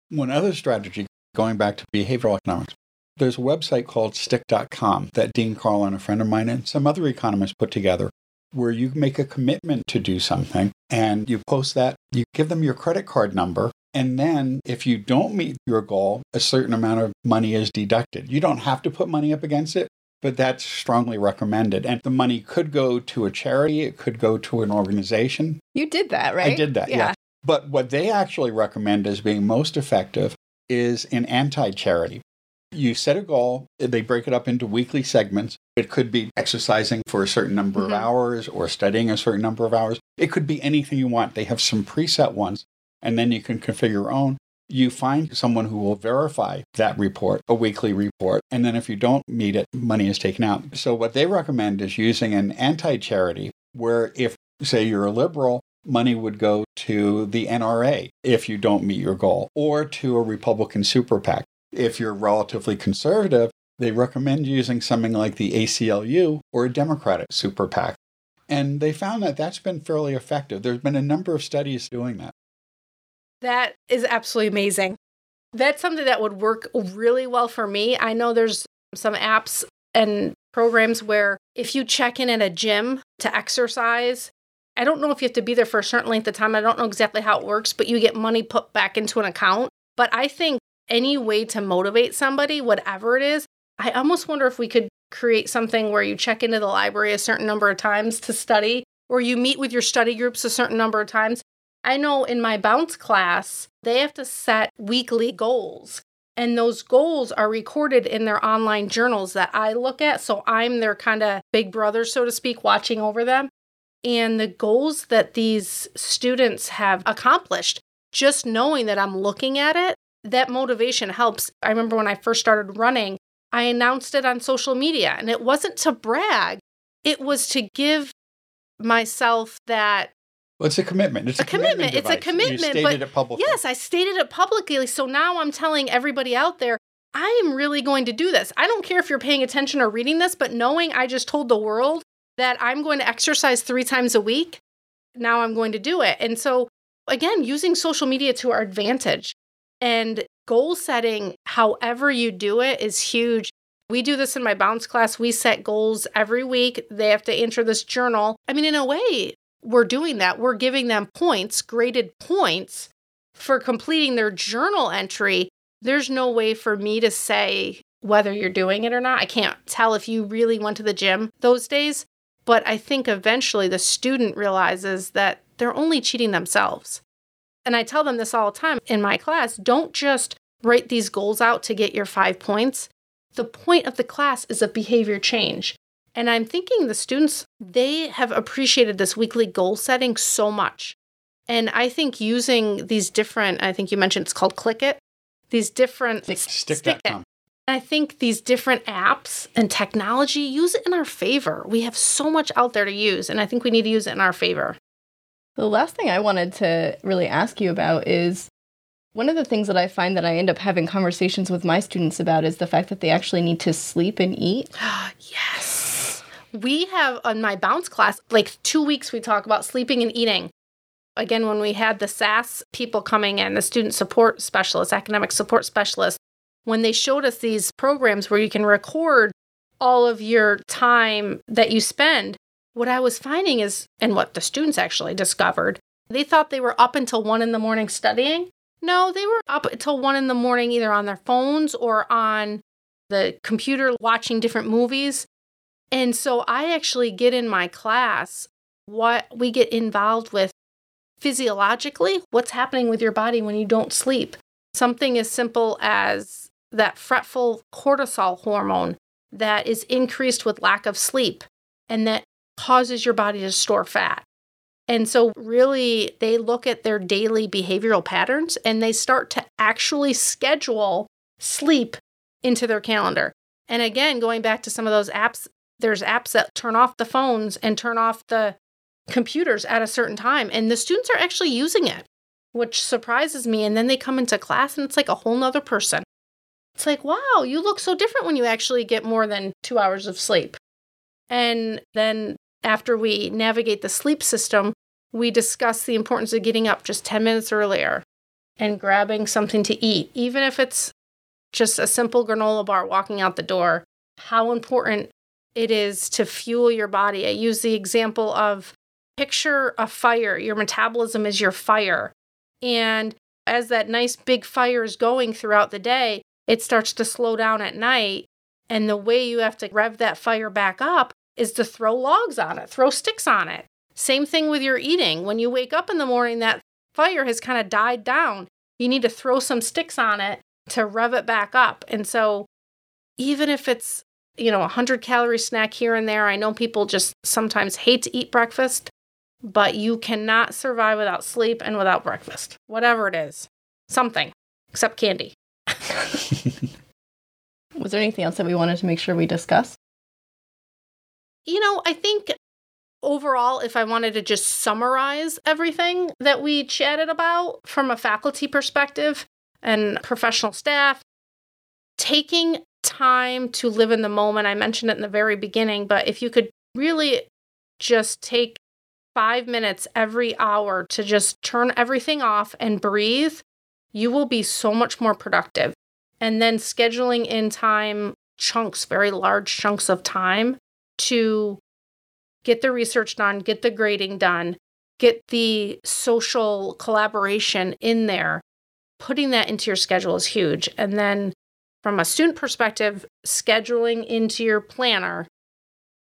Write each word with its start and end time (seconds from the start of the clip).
One 0.09 0.31
other 0.31 0.53
strategy, 0.53 1.05
going 1.35 1.57
back 1.57 1.77
to 1.77 1.85
behavioral 1.93 2.37
economics, 2.37 2.73
there's 3.17 3.37
a 3.37 3.41
website 3.41 3.87
called 3.87 4.13
stickK.com 4.13 5.09
that 5.13 5.33
Dean 5.33 5.55
Karlan, 5.55 5.93
a 5.93 5.99
friend 5.99 6.21
of 6.21 6.27
mine, 6.27 6.49
and 6.49 6.67
some 6.67 6.87
other 6.87 7.05
economists 7.07 7.55
put 7.57 7.71
together 7.71 8.09
where 8.53 8.71
you 8.71 8.91
make 8.95 9.19
a 9.19 9.25
commitment 9.25 9.85
to 9.87 9.99
do 9.99 10.19
something 10.19 10.71
and 10.89 11.29
you 11.29 11.41
post 11.47 11.75
that, 11.75 11.95
you 12.11 12.23
give 12.33 12.47
them 12.47 12.63
your 12.63 12.73
credit 12.73 13.05
card 13.05 13.35
number, 13.35 13.71
and 13.93 14.17
then 14.17 14.61
if 14.63 14.85
you 14.85 14.97
don't 14.97 15.33
meet 15.33 15.57
your 15.65 15.81
goal, 15.81 16.21
a 16.33 16.39
certain 16.39 16.73
amount 16.73 17.01
of 17.01 17.11
money 17.25 17.53
is 17.53 17.69
deducted. 17.71 18.31
You 18.31 18.39
don't 18.39 18.59
have 18.59 18.81
to 18.83 18.91
put 18.91 19.09
money 19.09 19.33
up 19.33 19.43
against 19.43 19.75
it, 19.75 19.89
but 20.21 20.37
that's 20.37 20.63
strongly 20.63 21.17
recommended. 21.17 21.85
And 21.85 21.99
the 22.03 22.09
money 22.09 22.39
could 22.39 22.71
go 22.71 22.99
to 22.99 23.25
a 23.25 23.31
charity, 23.31 23.81
it 23.81 23.97
could 23.97 24.19
go 24.19 24.37
to 24.37 24.61
an 24.61 24.71
organization. 24.71 25.59
You 25.73 25.89
did 25.89 26.09
that, 26.11 26.35
right? 26.35 26.53
I 26.53 26.55
did 26.55 26.75
that, 26.75 26.89
yeah. 26.89 27.13
But 27.47 27.69
what 27.69 27.91
they 27.91 28.11
actually 28.11 28.51
recommend 28.51 29.07
as 29.07 29.21
being 29.21 29.47
most 29.47 29.77
effective 29.77 30.35
is 30.67 31.05
an 31.05 31.25
anti 31.27 31.71
charity. 31.71 32.19
You 32.73 32.93
set 32.93 33.15
a 33.15 33.21
goal, 33.21 33.67
they 33.79 34.01
break 34.01 34.27
it 34.27 34.33
up 34.33 34.49
into 34.49 34.67
weekly 34.67 35.01
segments. 35.01 35.55
It 35.77 35.89
could 35.89 36.11
be 36.11 36.29
exercising 36.35 37.03
for 37.07 37.23
a 37.23 37.27
certain 37.27 37.55
number 37.55 37.79
Mhm. 37.79 37.85
of 37.85 37.93
hours 37.93 38.49
or 38.49 38.67
studying 38.67 39.09
a 39.09 39.15
certain 39.15 39.41
number 39.41 39.65
of 39.65 39.73
hours. 39.73 39.97
It 40.17 40.29
could 40.29 40.45
be 40.45 40.61
anything 40.61 40.99
you 40.99 41.07
want. 41.07 41.35
They 41.35 41.45
have 41.45 41.61
some 41.61 41.85
preset 41.85 42.33
ones, 42.33 42.65
and 43.01 43.17
then 43.17 43.31
you 43.31 43.41
can 43.41 43.59
configure 43.59 43.91
your 43.91 44.11
own. 44.11 44.37
You 44.67 44.89
find 44.89 45.35
someone 45.35 45.67
who 45.67 45.77
will 45.77 45.95
verify 45.95 46.63
that 46.73 46.99
report, 46.99 47.39
a 47.47 47.55
weekly 47.55 47.93
report, 47.93 48.41
and 48.51 48.65
then 48.65 48.75
if 48.75 48.89
you 48.89 48.97
don't 48.97 49.23
meet 49.29 49.55
it, 49.55 49.67
money 49.73 50.09
is 50.09 50.19
taken 50.19 50.43
out. 50.43 50.63
So, 50.73 50.93
what 50.93 51.13
they 51.13 51.25
recommend 51.25 51.81
is 51.81 51.97
using 51.97 52.33
an 52.33 52.51
anti 52.51 52.97
charity 52.97 53.51
where 53.71 54.11
if, 54.17 54.35
say, 54.61 54.83
you're 54.83 55.05
a 55.05 55.11
liberal, 55.11 55.61
money 55.87 56.13
would 56.13 56.37
go 56.37 56.65
to 56.75 57.25
the 57.25 57.47
NRA 57.47 58.09
if 58.23 58.49
you 58.49 58.57
don't 58.57 58.83
meet 58.83 58.99
your 58.99 59.15
goal, 59.15 59.49
or 59.55 59.85
to 59.85 60.17
a 60.17 60.21
Republican 60.21 60.83
super 60.83 61.19
PAC. 61.19 61.43
If 61.71 61.99
you're 61.99 62.13
relatively 62.13 62.75
conservative, 62.75 63.51
they 63.79 63.91
recommend 63.91 64.47
using 64.47 64.81
something 64.81 65.13
like 65.13 65.35
the 65.35 65.51
ACLU 65.51 66.41
or 66.51 66.65
a 66.65 66.73
Democratic 66.73 67.27
super 67.31 67.67
PAC. 67.67 67.95
And 68.49 68.79
they 68.79 68.93
found 68.93 69.23
that 69.23 69.37
that's 69.37 69.59
been 69.59 69.81
fairly 69.81 70.13
effective. 70.13 70.63
There's 70.63 70.79
been 70.79 70.95
a 70.95 71.01
number 71.01 71.35
of 71.35 71.43
studies 71.43 71.89
doing 71.89 72.17
that. 72.17 72.31
That 73.41 73.75
is 73.89 74.03
absolutely 74.03 74.47
amazing. 74.47 74.95
That's 75.53 75.81
something 75.81 76.05
that 76.05 76.21
would 76.21 76.41
work 76.41 76.69
really 76.73 77.27
well 77.27 77.47
for 77.47 77.67
me. 77.67 77.97
I 77.97 78.13
know 78.13 78.33
there's 78.33 78.65
some 78.95 79.15
apps 79.15 79.63
and 79.93 80.33
programs 80.53 81.03
where 81.03 81.37
if 81.55 81.75
you 81.75 81.83
check 81.83 82.19
in 82.19 82.29
at 82.29 82.41
a 82.41 82.49
gym 82.49 83.01
to 83.19 83.35
exercise, 83.35 84.31
I 84.77 84.83
don't 84.83 85.01
know 85.01 85.11
if 85.11 85.21
you 85.21 85.25
have 85.25 85.33
to 85.33 85.41
be 85.41 85.55
there 85.55 85.65
for 85.65 85.79
a 85.79 85.83
certain 85.83 86.09
length 86.09 86.27
of 86.27 86.35
time. 86.35 86.55
I 86.55 86.61
don't 86.61 86.77
know 86.77 86.85
exactly 86.85 87.21
how 87.21 87.39
it 87.39 87.45
works, 87.45 87.73
but 87.73 87.87
you 87.87 87.99
get 87.99 88.15
money 88.15 88.43
put 88.43 88.71
back 88.73 88.97
into 88.97 89.19
an 89.19 89.25
account. 89.25 89.69
But 89.95 90.13
I 90.13 90.27
think 90.27 90.59
any 90.87 91.17
way 91.17 91.45
to 91.45 91.59
motivate 91.59 92.13
somebody, 92.13 92.61
whatever 92.61 93.17
it 93.17 93.23
is, 93.23 93.45
I 93.79 93.89
almost 93.91 94.27
wonder 94.27 94.45
if 94.45 94.59
we 94.59 94.67
could 94.67 94.87
create 95.09 95.49
something 95.49 95.91
where 95.91 96.03
you 96.03 96.15
check 96.15 96.43
into 96.43 96.59
the 96.59 96.67
library 96.67 97.11
a 97.11 97.17
certain 97.17 97.47
number 97.47 97.69
of 97.69 97.77
times 97.77 98.19
to 98.21 98.33
study, 98.33 98.83
or 99.09 99.19
you 99.19 99.35
meet 99.35 99.57
with 99.57 99.71
your 99.71 99.81
study 99.81 100.13
groups 100.13 100.45
a 100.45 100.49
certain 100.49 100.77
number 100.77 101.01
of 101.01 101.07
times. 101.07 101.41
I 101.83 101.97
know 101.97 102.23
in 102.23 102.39
my 102.39 102.57
bounce 102.57 102.95
class, 102.95 103.67
they 103.81 103.99
have 103.99 104.13
to 104.15 104.25
set 104.25 104.71
weekly 104.77 105.31
goals. 105.31 106.01
And 106.35 106.55
those 106.55 106.83
goals 106.83 107.31
are 107.31 107.49
recorded 107.49 108.05
in 108.05 108.25
their 108.25 108.43
online 108.45 108.89
journals 108.89 109.33
that 109.33 109.49
I 109.53 109.73
look 109.73 110.01
at. 110.01 110.21
So 110.21 110.43
I'm 110.45 110.79
their 110.81 110.93
kind 110.93 111.23
of 111.23 111.41
big 111.51 111.71
brother, 111.71 112.05
so 112.05 112.25
to 112.25 112.31
speak, 112.31 112.63
watching 112.63 113.01
over 113.01 113.25
them. 113.25 113.49
And 114.07 114.39
the 114.39 114.47
goals 114.47 115.07
that 115.07 115.33
these 115.33 115.89
students 115.93 116.69
have 116.69 117.03
accomplished, 117.05 117.81
just 118.13 118.45
knowing 118.45 118.85
that 118.85 118.97
I'm 118.97 119.17
looking 119.17 119.59
at 119.59 119.75
it, 119.75 119.95
that 120.23 120.49
motivation 120.49 121.09
helps. 121.09 121.51
I 121.61 121.67
remember 121.67 121.97
when 121.97 122.07
I 122.07 122.15
first 122.15 122.39
started 122.39 122.77
running, 122.77 123.17
I 123.51 123.63
announced 123.63 124.15
it 124.15 124.23
on 124.23 124.39
social 124.39 124.75
media, 124.75 125.17
and 125.19 125.29
it 125.29 125.41
wasn't 125.41 125.75
to 125.79 125.91
brag, 125.91 126.59
it 127.03 127.19
was 127.19 127.49
to 127.49 127.63
give 127.73 128.13
myself 128.79 129.59
that. 129.67 130.11
Well, 130.57 130.67
it's 130.67 130.77
a 130.77 130.83
commitment. 130.85 131.27
It's 131.27 131.39
a, 131.39 131.43
A 131.43 131.45
commitment. 131.45 131.91
commitment. 131.91 132.05
It's 132.05 132.09
a 132.09 132.29
commitment, 132.29 132.61
You 132.75 132.81
stated 132.81 133.01
it 133.01 133.13
publicly. 133.13 133.43
Yes, 133.45 133.65
I 133.65 133.73
stated 133.73 134.15
it 134.15 134.29
publicly. 134.29 134.87
So 134.87 135.05
now 135.05 135.41
I'm 135.41 135.51
telling 135.51 135.89
everybody 135.89 136.33
out 136.33 136.59
there, 136.59 136.77
I 137.13 137.41
am 137.43 137.53
really 137.53 137.81
going 137.81 138.05
to 138.05 138.13
do 138.13 138.31
this. 138.31 138.53
I 138.55 138.67
don't 138.67 138.85
care 138.85 138.99
if 138.99 139.09
you're 139.09 139.19
paying 139.19 139.43
attention 139.43 139.81
or 139.81 139.89
reading 139.89 140.19
this, 140.19 140.33
but 140.33 140.53
knowing 140.53 140.93
I 140.93 141.07
just 141.07 141.27
told 141.27 141.49
the 141.49 141.57
world 141.57 142.03
that 142.37 142.57
I'm 142.59 142.83
going 142.83 142.99
to 142.99 143.07
exercise 143.07 143.61
three 143.61 143.83
times 143.83 144.15
a 144.15 144.21
week, 144.21 144.59
now 145.15 145.41
I'm 145.41 145.53
going 145.53 145.71
to 145.71 145.79
do 145.79 146.01
it. 146.01 146.17
And 146.19 146.37
so, 146.37 146.67
again, 147.07 147.43
using 147.43 147.75
social 147.75 148.07
media 148.07 148.33
to 148.33 148.51
our 148.51 148.61
advantage 148.61 149.33
and 149.81 150.23
goal 150.47 150.75
setting, 150.75 151.35
however 151.45 152.11
you 152.11 152.31
do 152.31 152.61
it, 152.61 152.81
is 152.81 152.99
huge. 152.99 153.49
We 153.89 154.01
do 154.01 154.15
this 154.15 154.35
in 154.35 154.43
my 154.43 154.53
bounce 154.53 154.85
class. 154.85 155.17
We 155.17 155.31
set 155.31 155.63
goals 155.63 156.07
every 156.13 156.43
week. 156.43 156.85
They 156.91 157.09
have 157.09 157.23
to 157.23 157.33
enter 157.33 157.63
this 157.63 157.83
journal. 157.83 158.35
I 158.47 158.53
mean, 158.53 158.65
in 158.65 158.75
a 158.75 158.85
way, 158.85 159.33
we're 159.63 159.85
doing 159.85 160.17
that. 160.17 160.39
We're 160.39 160.55
giving 160.55 160.87
them 160.87 161.07
points, 161.13 161.61
graded 161.61 162.11
points 162.19 162.89
for 163.33 163.59
completing 163.59 164.15
their 164.15 164.31
journal 164.31 164.89
entry. 164.89 165.49
There's 165.81 166.09
no 166.09 166.29
way 166.31 166.53
for 166.53 166.75
me 166.75 166.99
to 166.99 167.11
say 167.11 167.81
whether 168.01 168.31
you're 168.31 168.49
doing 168.49 168.83
it 168.83 168.93
or 168.93 169.01
not. 169.01 169.21
I 169.21 169.25
can't 169.25 169.57
tell 169.65 169.93
if 169.93 170.07
you 170.07 170.23
really 170.23 170.59
went 170.59 170.77
to 170.77 170.83
the 170.83 170.93
gym 170.93 171.29
those 171.39 171.67
days. 171.67 172.05
But 172.47 172.65
I 172.65 172.77
think 172.77 173.09
eventually 173.09 173.67
the 173.67 173.77
student 173.77 174.37
realizes 174.37 175.09
that 175.09 175.43
they're 175.57 175.75
only 175.75 175.99
cheating 175.99 176.31
themselves. 176.31 177.01
And 177.65 177.75
I 177.75 177.83
tell 177.83 178.05
them 178.05 178.15
this 178.15 178.33
all 178.33 178.51
the 178.51 178.57
time 178.57 178.79
in 178.87 179.01
my 179.01 179.17
class 179.17 179.57
don't 179.57 179.93
just 179.93 180.37
write 180.63 180.87
these 180.87 181.09
goals 181.09 181.41
out 181.41 181.61
to 181.63 181.75
get 181.75 181.93
your 181.93 182.05
five 182.05 182.39
points. 182.39 182.87
The 183.33 183.43
point 183.43 183.85
of 183.85 183.97
the 183.97 184.03
class 184.05 184.45
is 184.47 184.61
a 184.61 184.69
behavior 184.69 185.19
change. 185.19 185.75
And 186.15 186.29
I'm 186.29 186.45
thinking 186.45 186.87
the 186.87 186.95
students, 186.95 187.45
they 187.59 188.07
have 188.07 188.31
appreciated 188.31 188.97
this 188.97 189.17
weekly 189.17 189.45
goal 189.45 189.75
setting 189.75 190.15
so 190.15 190.49
much. 190.49 190.95
And 191.49 191.69
I 191.71 191.89
think 191.89 192.21
using 192.21 192.87
these 192.87 193.09
different, 193.09 193.61
I 193.61 193.73
think 193.73 193.91
you 193.91 193.97
mentioned 193.97 194.23
it's 194.23 194.33
called 194.33 194.55
Click 194.55 194.81
It, 194.81 194.99
these 195.49 195.69
different 195.69 196.23
stickK.com. 196.23 197.23
I 197.67 197.79
think 197.81 198.19
these 198.19 198.39
different 198.39 198.85
apps 198.85 199.47
and 199.55 199.69
technology 199.69 200.39
use 200.39 200.73
it 200.73 200.83
in 200.85 200.93
our 200.93 201.03
favor. 201.03 201.65
We 201.67 201.81
have 201.81 201.97
so 201.97 202.31
much 202.31 202.49
out 202.55 202.71
there 202.71 202.85
to 202.85 202.91
use, 202.91 203.29
and 203.29 203.41
I 203.41 203.45
think 203.45 203.63
we 203.63 203.71
need 203.71 203.81
to 203.81 203.89
use 203.89 204.07
it 204.07 204.13
in 204.13 204.21
our 204.21 204.31
favor. 204.31 204.77
The 205.55 205.67
last 205.67 205.95
thing 205.95 206.09
I 206.09 206.19
wanted 206.19 206.53
to 206.53 206.97
really 207.03 207.27
ask 207.27 207.59
you 207.59 207.69
about 207.69 208.07
is 208.07 208.47
one 209.11 209.27
of 209.27 209.35
the 209.35 209.43
things 209.43 209.67
that 209.67 209.75
I 209.75 209.87
find 209.87 210.15
that 210.15 210.23
I 210.23 210.37
end 210.37 210.49
up 210.49 210.59
having 210.59 210.87
conversations 210.87 211.49
with 211.49 211.65
my 211.65 211.81
students 211.81 212.19
about 212.19 212.45
is 212.45 212.57
the 212.57 212.67
fact 212.67 212.87
that 212.89 213.01
they 213.01 213.09
actually 213.09 213.41
need 213.41 213.59
to 213.61 213.73
sleep 213.73 214.19
and 214.19 214.37
eat. 214.39 214.69
yes. 215.19 216.23
We 216.53 216.85
have 216.85 217.19
on 217.25 217.41
my 217.41 217.57
bounce 217.57 217.89
class, 217.89 218.21
like 218.29 218.61
two 218.63 218.83
weeks, 218.83 219.11
we 219.11 219.19
talk 219.19 219.45
about 219.45 219.65
sleeping 219.65 220.01
and 220.01 220.15
eating. 220.15 220.51
Again, 221.17 221.47
when 221.47 221.59
we 221.59 221.73
had 221.73 221.99
the 221.99 222.07
SAS 222.07 222.63
people 222.71 223.01
coming 223.01 223.39
in, 223.39 223.55
the 223.55 223.61
student 223.61 223.93
support 223.93 224.41
specialists, 224.41 224.93
academic 224.93 225.31
support 225.31 225.65
specialists, 225.65 226.19
when 226.67 226.81
they 226.81 226.91
showed 226.91 227.23
us 227.23 227.37
these 227.37 227.71
programs 227.71 228.29
where 228.29 228.41
you 228.41 228.49
can 228.49 228.65
record 228.65 229.31
all 229.79 230.05
of 230.05 230.19
your 230.19 230.57
time 230.67 231.39
that 231.47 231.71
you 231.71 231.79
spend, 231.79 232.35
what 232.73 232.89
I 232.89 232.99
was 232.99 233.17
finding 233.17 233.61
is, 233.61 233.85
and 234.01 234.13
what 234.13 234.33
the 234.33 234.41
students 234.41 234.77
actually 234.77 235.15
discovered, 235.15 235.79
they 236.09 236.25
thought 236.25 236.49
they 236.49 236.59
were 236.59 236.75
up 236.79 236.93
until 236.97 237.23
one 237.23 237.41
in 237.41 237.53
the 237.53 237.57
morning 237.57 237.87
studying. 237.87 238.49
No, 238.81 239.13
they 239.13 239.25
were 239.25 239.39
up 239.47 239.65
until 239.65 239.97
one 239.97 240.17
in 240.17 240.27
the 240.27 240.33
morning, 240.33 240.73
either 240.73 240.91
on 240.91 241.05
their 241.05 241.21
phones 241.25 241.73
or 241.73 242.11
on 242.11 242.59
the 243.07 243.37
computer 243.43 243.95
watching 244.01 244.41
different 244.41 244.67
movies. 244.67 245.25
And 245.89 246.13
so 246.13 246.43
I 246.49 246.75
actually 246.75 247.11
get 247.11 247.33
in 247.33 247.47
my 247.47 247.69
class 247.69 248.45
what 248.87 249.25
we 249.33 249.51
get 249.51 249.69
involved 249.69 250.33
with 250.33 250.51
physiologically, 251.17 252.19
what's 252.31 252.51
happening 252.51 252.89
with 252.89 253.01
your 253.01 253.13
body 253.13 253.41
when 253.41 253.55
you 253.55 253.65
don't 253.65 253.93
sleep. 253.93 254.35
Something 254.73 255.17
as 255.17 255.31
simple 255.31 255.77
as 255.81 256.46
that 256.71 256.97
fretful 256.97 257.61
cortisol 257.73 258.39
hormone 258.39 258.97
that 259.31 259.67
is 259.67 259.83
increased 259.83 260.45
with 260.45 260.61
lack 260.61 260.85
of 260.85 260.97
sleep 260.97 261.43
and 261.89 262.07
that 262.07 262.23
causes 262.57 263.05
your 263.05 263.13
body 263.13 263.39
to 263.39 263.51
store 263.51 263.85
fat. 263.85 264.23
And 264.87 265.07
so, 265.07 265.33
really, 265.35 266.15
they 266.19 266.37
look 266.37 266.65
at 266.65 266.83
their 266.83 266.97
daily 266.97 267.47
behavioral 267.47 268.03
patterns 268.03 268.57
and 268.57 268.81
they 268.81 268.93
start 268.93 269.29
to 269.31 269.45
actually 269.59 270.13
schedule 270.13 271.07
sleep 271.39 271.97
into 272.41 272.67
their 272.67 272.79
calendar. 272.79 273.33
And 273.67 273.81
again, 273.81 274.19
going 274.19 274.41
back 274.41 274.63
to 274.63 274.69
some 274.69 274.87
of 274.87 274.91
those 274.91 275.09
apps, 275.09 275.47
there's 275.79 276.01
apps 276.01 276.31
that 276.31 276.55
turn 276.55 276.75
off 276.75 276.97
the 276.97 277.05
phones 277.05 277.57
and 277.57 277.77
turn 277.77 277.97
off 277.97 278.25
the 278.27 278.55
computers 279.09 279.65
at 279.65 279.81
a 279.81 279.87
certain 279.87 280.15
time. 280.15 280.49
And 280.53 280.71
the 280.71 280.77
students 280.77 281.09
are 281.09 281.19
actually 281.19 281.49
using 281.49 281.87
it, 281.87 282.05
which 282.53 282.81
surprises 282.81 283.45
me. 283.45 283.65
And 283.65 283.75
then 283.75 283.87
they 283.87 283.97
come 283.97 284.17
into 284.17 284.37
class 284.37 284.77
and 284.77 284.85
it's 284.85 284.97
like 284.97 285.09
a 285.09 285.15
whole 285.15 285.35
nother 285.35 285.61
person. 285.61 286.03
It's 286.77 286.85
like, 286.85 287.03
wow, 287.03 287.41
you 287.43 287.59
look 287.59 287.79
so 287.79 287.95
different 287.95 288.27
when 288.27 288.35
you 288.35 288.45
actually 288.45 288.83
get 288.83 289.03
more 289.03 289.25
than 289.25 289.51
two 289.63 289.79
hours 289.79 290.05
of 290.05 290.19
sleep. 290.19 290.57
And 291.27 291.81
then 291.95 292.35
after 292.63 292.95
we 292.95 293.31
navigate 293.31 293.81
the 293.81 293.89
sleep 293.89 294.21
system, 294.21 294.73
we 295.11 295.31
discuss 295.31 295.81
the 295.81 295.95
importance 295.95 296.33
of 296.33 296.43
getting 296.43 296.67
up 296.67 296.83
just 296.83 297.03
10 297.03 297.23
minutes 297.23 297.51
earlier 297.51 298.03
and 298.57 298.79
grabbing 298.79 299.25
something 299.25 299.63
to 299.63 299.83
eat, 299.83 300.11
even 300.13 300.43
if 300.43 300.59
it's 300.59 300.91
just 301.51 301.79
a 301.79 301.87
simple 301.87 302.27
granola 302.27 302.63
bar 302.63 302.85
walking 302.85 303.21
out 303.21 303.37
the 303.37 303.41
door, 303.41 303.83
how 304.19 304.51
important 304.51 305.09
it 305.55 305.71
is 305.71 306.11
to 306.11 306.27
fuel 306.27 306.69
your 306.69 306.87
body. 306.87 307.25
I 307.25 307.31
use 307.31 307.61
the 307.61 307.73
example 307.73 308.31
of 308.35 308.73
picture 309.17 309.73
a 309.79 309.87
fire, 309.87 310.37
your 310.37 310.55
metabolism 310.55 311.25
is 311.25 311.41
your 311.41 311.51
fire. 311.51 312.13
And 312.61 313.15
as 313.47 313.69
that 313.69 313.89
nice 313.89 314.15
big 314.15 314.45
fire 314.45 314.83
is 314.83 314.95
going 314.95 315.33
throughout 315.33 315.71
the 315.71 315.79
day, 315.79 316.21
it 316.47 316.61
starts 316.61 316.93
to 316.93 317.05
slow 317.05 317.35
down 317.35 317.61
at 317.61 317.75
night. 317.75 318.25
And 318.69 318.89
the 318.89 318.97
way 318.97 319.27
you 319.27 319.39
have 319.39 319.57
to 319.57 319.69
rev 319.71 319.97
that 319.97 320.17
fire 320.17 320.49
back 320.49 320.81
up 320.81 321.13
is 321.35 321.51
to 321.53 321.63
throw 321.63 321.95
logs 321.95 322.39
on 322.39 322.57
it, 322.57 322.69
throw 322.69 322.89
sticks 322.89 323.27
on 323.27 323.47
it. 323.47 323.65
Same 323.93 324.25
thing 324.25 324.49
with 324.49 324.61
your 324.61 324.77
eating. 324.77 325.23
When 325.23 325.39
you 325.39 325.49
wake 325.49 325.73
up 325.73 325.89
in 325.89 325.97
the 325.97 326.05
morning, 326.05 326.39
that 326.39 326.61
fire 326.93 327.25
has 327.25 327.39
kind 327.39 327.59
of 327.59 327.69
died 327.69 328.03
down. 328.03 328.47
You 328.79 328.87
need 328.89 329.01
to 329.03 329.09
throw 329.09 329.39
some 329.39 329.61
sticks 329.61 329.97
on 329.97 330.21
it 330.21 330.39
to 330.69 330.85
rev 330.85 331.13
it 331.13 331.25
back 331.25 331.55
up. 331.55 331.85
And 331.87 332.05
so, 332.05 332.45
even 333.17 333.49
if 333.49 333.67
it's, 333.67 334.03
you 334.37 334.51
know, 334.51 334.57
a 334.57 334.61
100 334.61 335.01
calorie 335.01 335.39
snack 335.39 335.73
here 335.73 335.95
and 335.95 336.07
there, 336.07 336.27
I 336.27 336.35
know 336.35 336.53
people 336.53 336.85
just 336.85 337.13
sometimes 337.23 337.77
hate 337.77 338.03
to 338.03 338.15
eat 338.15 338.31
breakfast, 338.31 338.89
but 339.41 339.75
you 339.75 339.97
cannot 339.97 340.53
survive 340.53 340.97
without 340.97 341.23
sleep 341.23 341.61
and 341.63 341.77
without 341.77 342.03
breakfast, 342.03 342.57
whatever 342.67 343.07
it 343.07 343.15
is. 343.15 343.47
Something, 343.89 344.31
except 344.69 344.97
candy. 344.97 345.33
Was 347.77 347.91
there 347.91 348.01
anything 348.01 348.25
else 348.25 348.37
that 348.37 348.45
we 348.45 348.55
wanted 348.55 348.77
to 348.77 348.85
make 348.85 348.99
sure 348.99 349.15
we 349.15 349.25
discuss? 349.25 349.75
You 351.45 351.59
know, 351.59 351.81
I 351.85 351.93
think 351.93 352.31
overall, 353.03 353.59
if 353.59 353.75
I 353.75 353.83
wanted 353.83 354.13
to 354.15 354.21
just 354.21 354.47
summarize 354.47 355.39
everything 355.45 356.11
that 356.19 356.41
we 356.41 356.63
chatted 356.65 357.09
about 357.09 357.61
from 357.65 357.91
a 357.91 357.97
faculty 357.97 358.47
perspective 358.47 359.25
and 359.61 359.99
professional 360.03 360.51
staff, 360.51 361.01
taking 361.97 362.59
time 362.83 363.49
to 363.49 363.69
live 363.69 363.91
in 363.91 364.01
the 364.01 364.09
moment, 364.09 364.47
I 364.47 364.55
mentioned 364.55 364.91
it 364.91 364.97
in 364.97 365.01
the 365.01 365.07
very 365.07 365.35
beginning, 365.35 365.87
but 365.87 366.07
if 366.07 366.21
you 366.21 366.29
could 366.29 366.49
really 366.75 367.21
just 367.79 368.21
take 368.21 368.57
five 369.15 369.47
minutes 369.47 369.87
every 369.95 370.37
hour 370.37 370.85
to 370.89 371.03
just 371.03 371.41
turn 371.41 371.73
everything 371.75 372.21
off 372.21 372.55
and 372.59 372.79
breathe, 372.81 373.39
you 373.97 374.11
will 374.11 374.27
be 374.27 374.43
so 374.43 374.75
much 374.75 375.01
more 375.01 375.15
productive. 375.15 375.73
And 376.21 376.39
then 376.39 376.57
scheduling 376.57 377.25
in 377.25 377.49
time 377.49 378.13
chunks, 378.37 378.85
very 378.85 379.09
large 379.09 379.57
chunks 379.57 379.89
of 379.89 380.03
time 380.03 380.57
to 380.99 381.57
get 382.43 382.61
the 382.61 382.71
research 382.71 383.15
done, 383.15 383.39
get 383.39 383.63
the 383.63 383.71
grading 383.71 384.19
done, 384.19 384.55
get 384.99 385.21
the 385.29 385.79
social 385.83 386.75
collaboration 386.75 387.75
in 387.79 388.05
there. 388.05 388.39
Putting 388.99 389.31
that 389.31 389.49
into 389.49 389.71
your 389.71 389.75
schedule 389.75 390.15
is 390.15 390.27
huge. 390.27 390.69
And 390.77 390.93
then 390.93 391.33
from 391.81 391.99
a 391.99 392.05
student 392.05 392.37
perspective, 392.37 393.03
scheduling 393.25 394.05
into 394.05 394.43
your 394.43 394.61
planner 394.61 395.27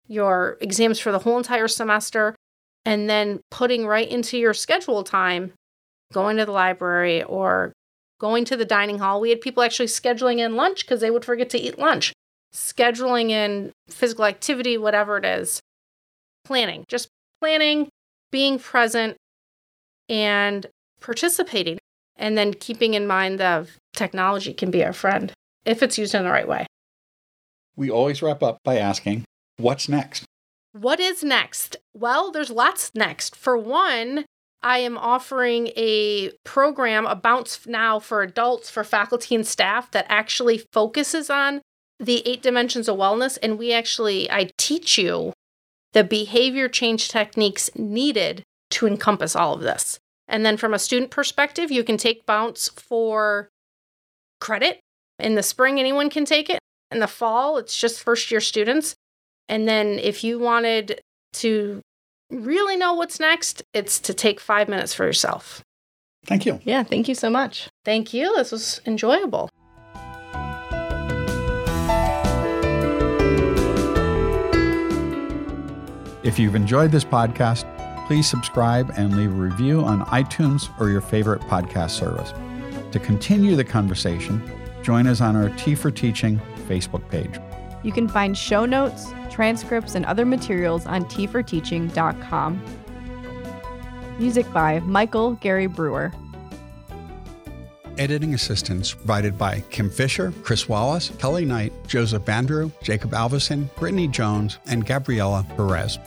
your 0.07 0.59
exams 0.61 0.99
for 0.99 1.13
the 1.13 1.21
whole 1.21 1.39
entire 1.39 1.69
semester 1.69 2.35
and 2.85 3.09
then 3.09 3.41
putting 3.51 3.87
right 3.87 4.09
into 4.09 4.37
your 4.37 4.53
schedule 4.53 5.03
time 5.03 5.53
going 6.13 6.37
to 6.37 6.45
the 6.45 6.53
library 6.53 7.23
or 7.23 7.73
going 8.25 8.47
to 8.47 8.57
the 8.57 8.65
dining 8.65 9.01
hall. 9.01 9.21
We 9.21 9.29
had 9.29 9.43
people 9.43 9.63
actually 9.63 9.89
scheduling 9.89 10.39
in 10.39 10.57
lunch 10.57 10.87
because 10.87 11.03
they 11.03 11.11
would 11.11 11.27
forget 11.27 11.51
to 11.51 11.59
eat 11.59 11.79
lunch, 11.79 12.15
scheduling 12.55 13.29
in 13.29 13.71
physical 13.91 14.25
activity, 14.25 14.79
whatever 14.79 15.19
it 15.19 15.27
is, 15.27 15.61
planning, 16.43 16.87
just 16.89 17.09
planning, 17.39 17.91
being 18.33 18.59
present, 18.59 19.19
and 20.09 20.67
participating. 21.03 21.79
And 22.17 22.39
then 22.39 22.55
keeping 22.55 22.95
in 22.95 23.07
mind 23.07 23.39
that 23.41 23.67
technology 23.93 24.55
can 24.55 24.71
be 24.71 24.83
our 24.83 24.95
friend 24.95 25.31
if 25.67 25.83
it's 25.83 25.99
used 25.99 26.15
in 26.15 26.25
the 26.25 26.31
right 26.31 26.49
way. 26.49 26.65
We 27.77 27.91
always 27.91 28.23
wrap 28.23 28.43
up 28.43 28.57
by 28.65 28.79
asking, 28.79 29.25
what's 29.59 29.87
next? 29.87 30.25
What 30.73 30.99
is 30.99 31.23
next? 31.23 31.77
Well, 31.93 32.33
there's 32.33 32.51
lots 32.51 32.91
next. 32.95 33.37
For 33.37 33.59
one, 33.59 34.25
I 34.65 34.79
am 34.79 34.97
offering 34.97 35.69
a 35.77 36.31
program, 36.43 37.05
a 37.07 37.15
Bounce 37.15 37.67
Now 37.67 37.99
for 37.99 38.23
adults, 38.23 38.71
for 38.71 38.83
faculty 38.83 39.35
and 39.35 39.47
staff 39.47 39.91
that 39.91 40.07
actually 40.09 40.57
focuses 40.73 41.29
on 41.29 41.61
the 42.01 42.27
eight 42.27 42.43
dimensions 42.43 42.89
of 42.89 42.97
wellness. 42.97 43.37
And 43.43 43.59
we 43.59 43.75
actually, 43.75 44.31
I 44.31 44.51
teach 44.57 44.97
you 44.97 45.35
the 45.93 46.03
behavior 46.03 46.69
change 46.69 47.11
techniques 47.11 47.71
needed 47.77 48.43
to 48.71 48.87
encompass 48.87 49.37
all 49.37 49.53
of 49.53 49.61
this. 49.61 49.99
And 50.27 50.47
then 50.47 50.57
from 50.57 50.73
a 50.73 50.79
student 50.79 51.11
perspective, 51.11 51.71
you 51.71 51.85
can 51.85 51.99
take 51.99 52.25
Bounce 52.25 52.71
for 52.71 53.51
credit. 54.41 54.81
In 55.19 55.35
the 55.35 55.43
spring, 55.43 55.79
anyone 55.79 56.09
can 56.09 56.25
take 56.25 56.49
it. 56.49 56.59
In 56.91 57.01
the 57.01 57.07
fall, 57.07 57.59
it's 57.59 57.79
just 57.79 58.03
first 58.03 58.31
year 58.31 58.41
students. 58.41 58.95
And 59.47 59.69
then 59.69 59.99
if 59.99 60.25
you 60.25 60.39
wanted 60.39 61.03
to 61.35 61.83
really 62.31 62.77
know 62.77 62.95
what's 62.95 63.21
next, 63.21 63.63
it's 63.73 64.01
to 64.01 64.15
take 64.15 64.41
five 64.41 64.69
minutes 64.69 64.95
for 64.95 65.05
yourself. 65.05 65.63
Thank 66.27 66.47
you. 66.47 66.61
Yeah, 66.65 66.83
thank 66.83 67.09
you 67.09 67.15
so 67.15 67.29
much. 67.29 67.69
Thank 67.85 68.15
you. 68.15 68.35
This 68.37 68.51
was 68.51 68.81
enjoyable. 68.87 69.51
If 76.25 76.39
you've 76.39 76.55
enjoyed 76.55 76.91
this 76.91 77.05
podcast, 77.05 77.67
please 78.07 78.29
subscribe 78.29 78.93
and 78.97 79.17
leave 79.17 79.31
a 79.31 79.35
review 79.35 79.83
on 79.83 80.07
iTunes 80.07 80.69
or 80.81 80.89
your 80.89 81.03
favorite 81.03 81.43
podcast 81.43 81.91
service. 81.91 82.33
To 82.93 82.99
continue 82.99 83.57
the 83.57 83.65
conversation, 83.65 84.43
join 84.83 85.07
us 85.07 85.21
on 85.21 85.37
our 85.37 85.51
Tea 85.51 85.75
for 85.75 85.91
Teaching 85.91 86.41
Facebook 86.67 87.07
page. 87.11 87.39
You 87.85 87.93
can 87.93 88.09
find 88.09 88.37
show 88.37 88.65
notes, 88.65 89.13
transcripts, 89.31 89.95
and 89.95 90.05
other 90.07 90.25
materials 90.25 90.87
on 90.87 91.05
teaforteaching.com. 91.05 92.65
Music 94.19 94.53
by 94.53 94.81
Michael 94.81 95.35
Gary 95.35 95.67
Brewer. 95.67 96.13
Editing 97.99 98.35
assistance 98.35 98.93
provided 98.93 99.39
by 99.39 99.61
Kim 99.71 99.89
Fisher, 99.89 100.33
Chris 100.43 100.69
Wallace, 100.69 101.11
Kelly 101.19 101.45
Knight, 101.45 101.73
Joseph 101.87 102.29
Andrew, 102.29 102.73
Jacob 102.83 103.13
Alverson, 103.13 103.73
Brittany 103.77 104.09
Jones, 104.09 104.59
and 104.67 104.85
Gabriella 104.85 105.47
Perez. 105.57 105.99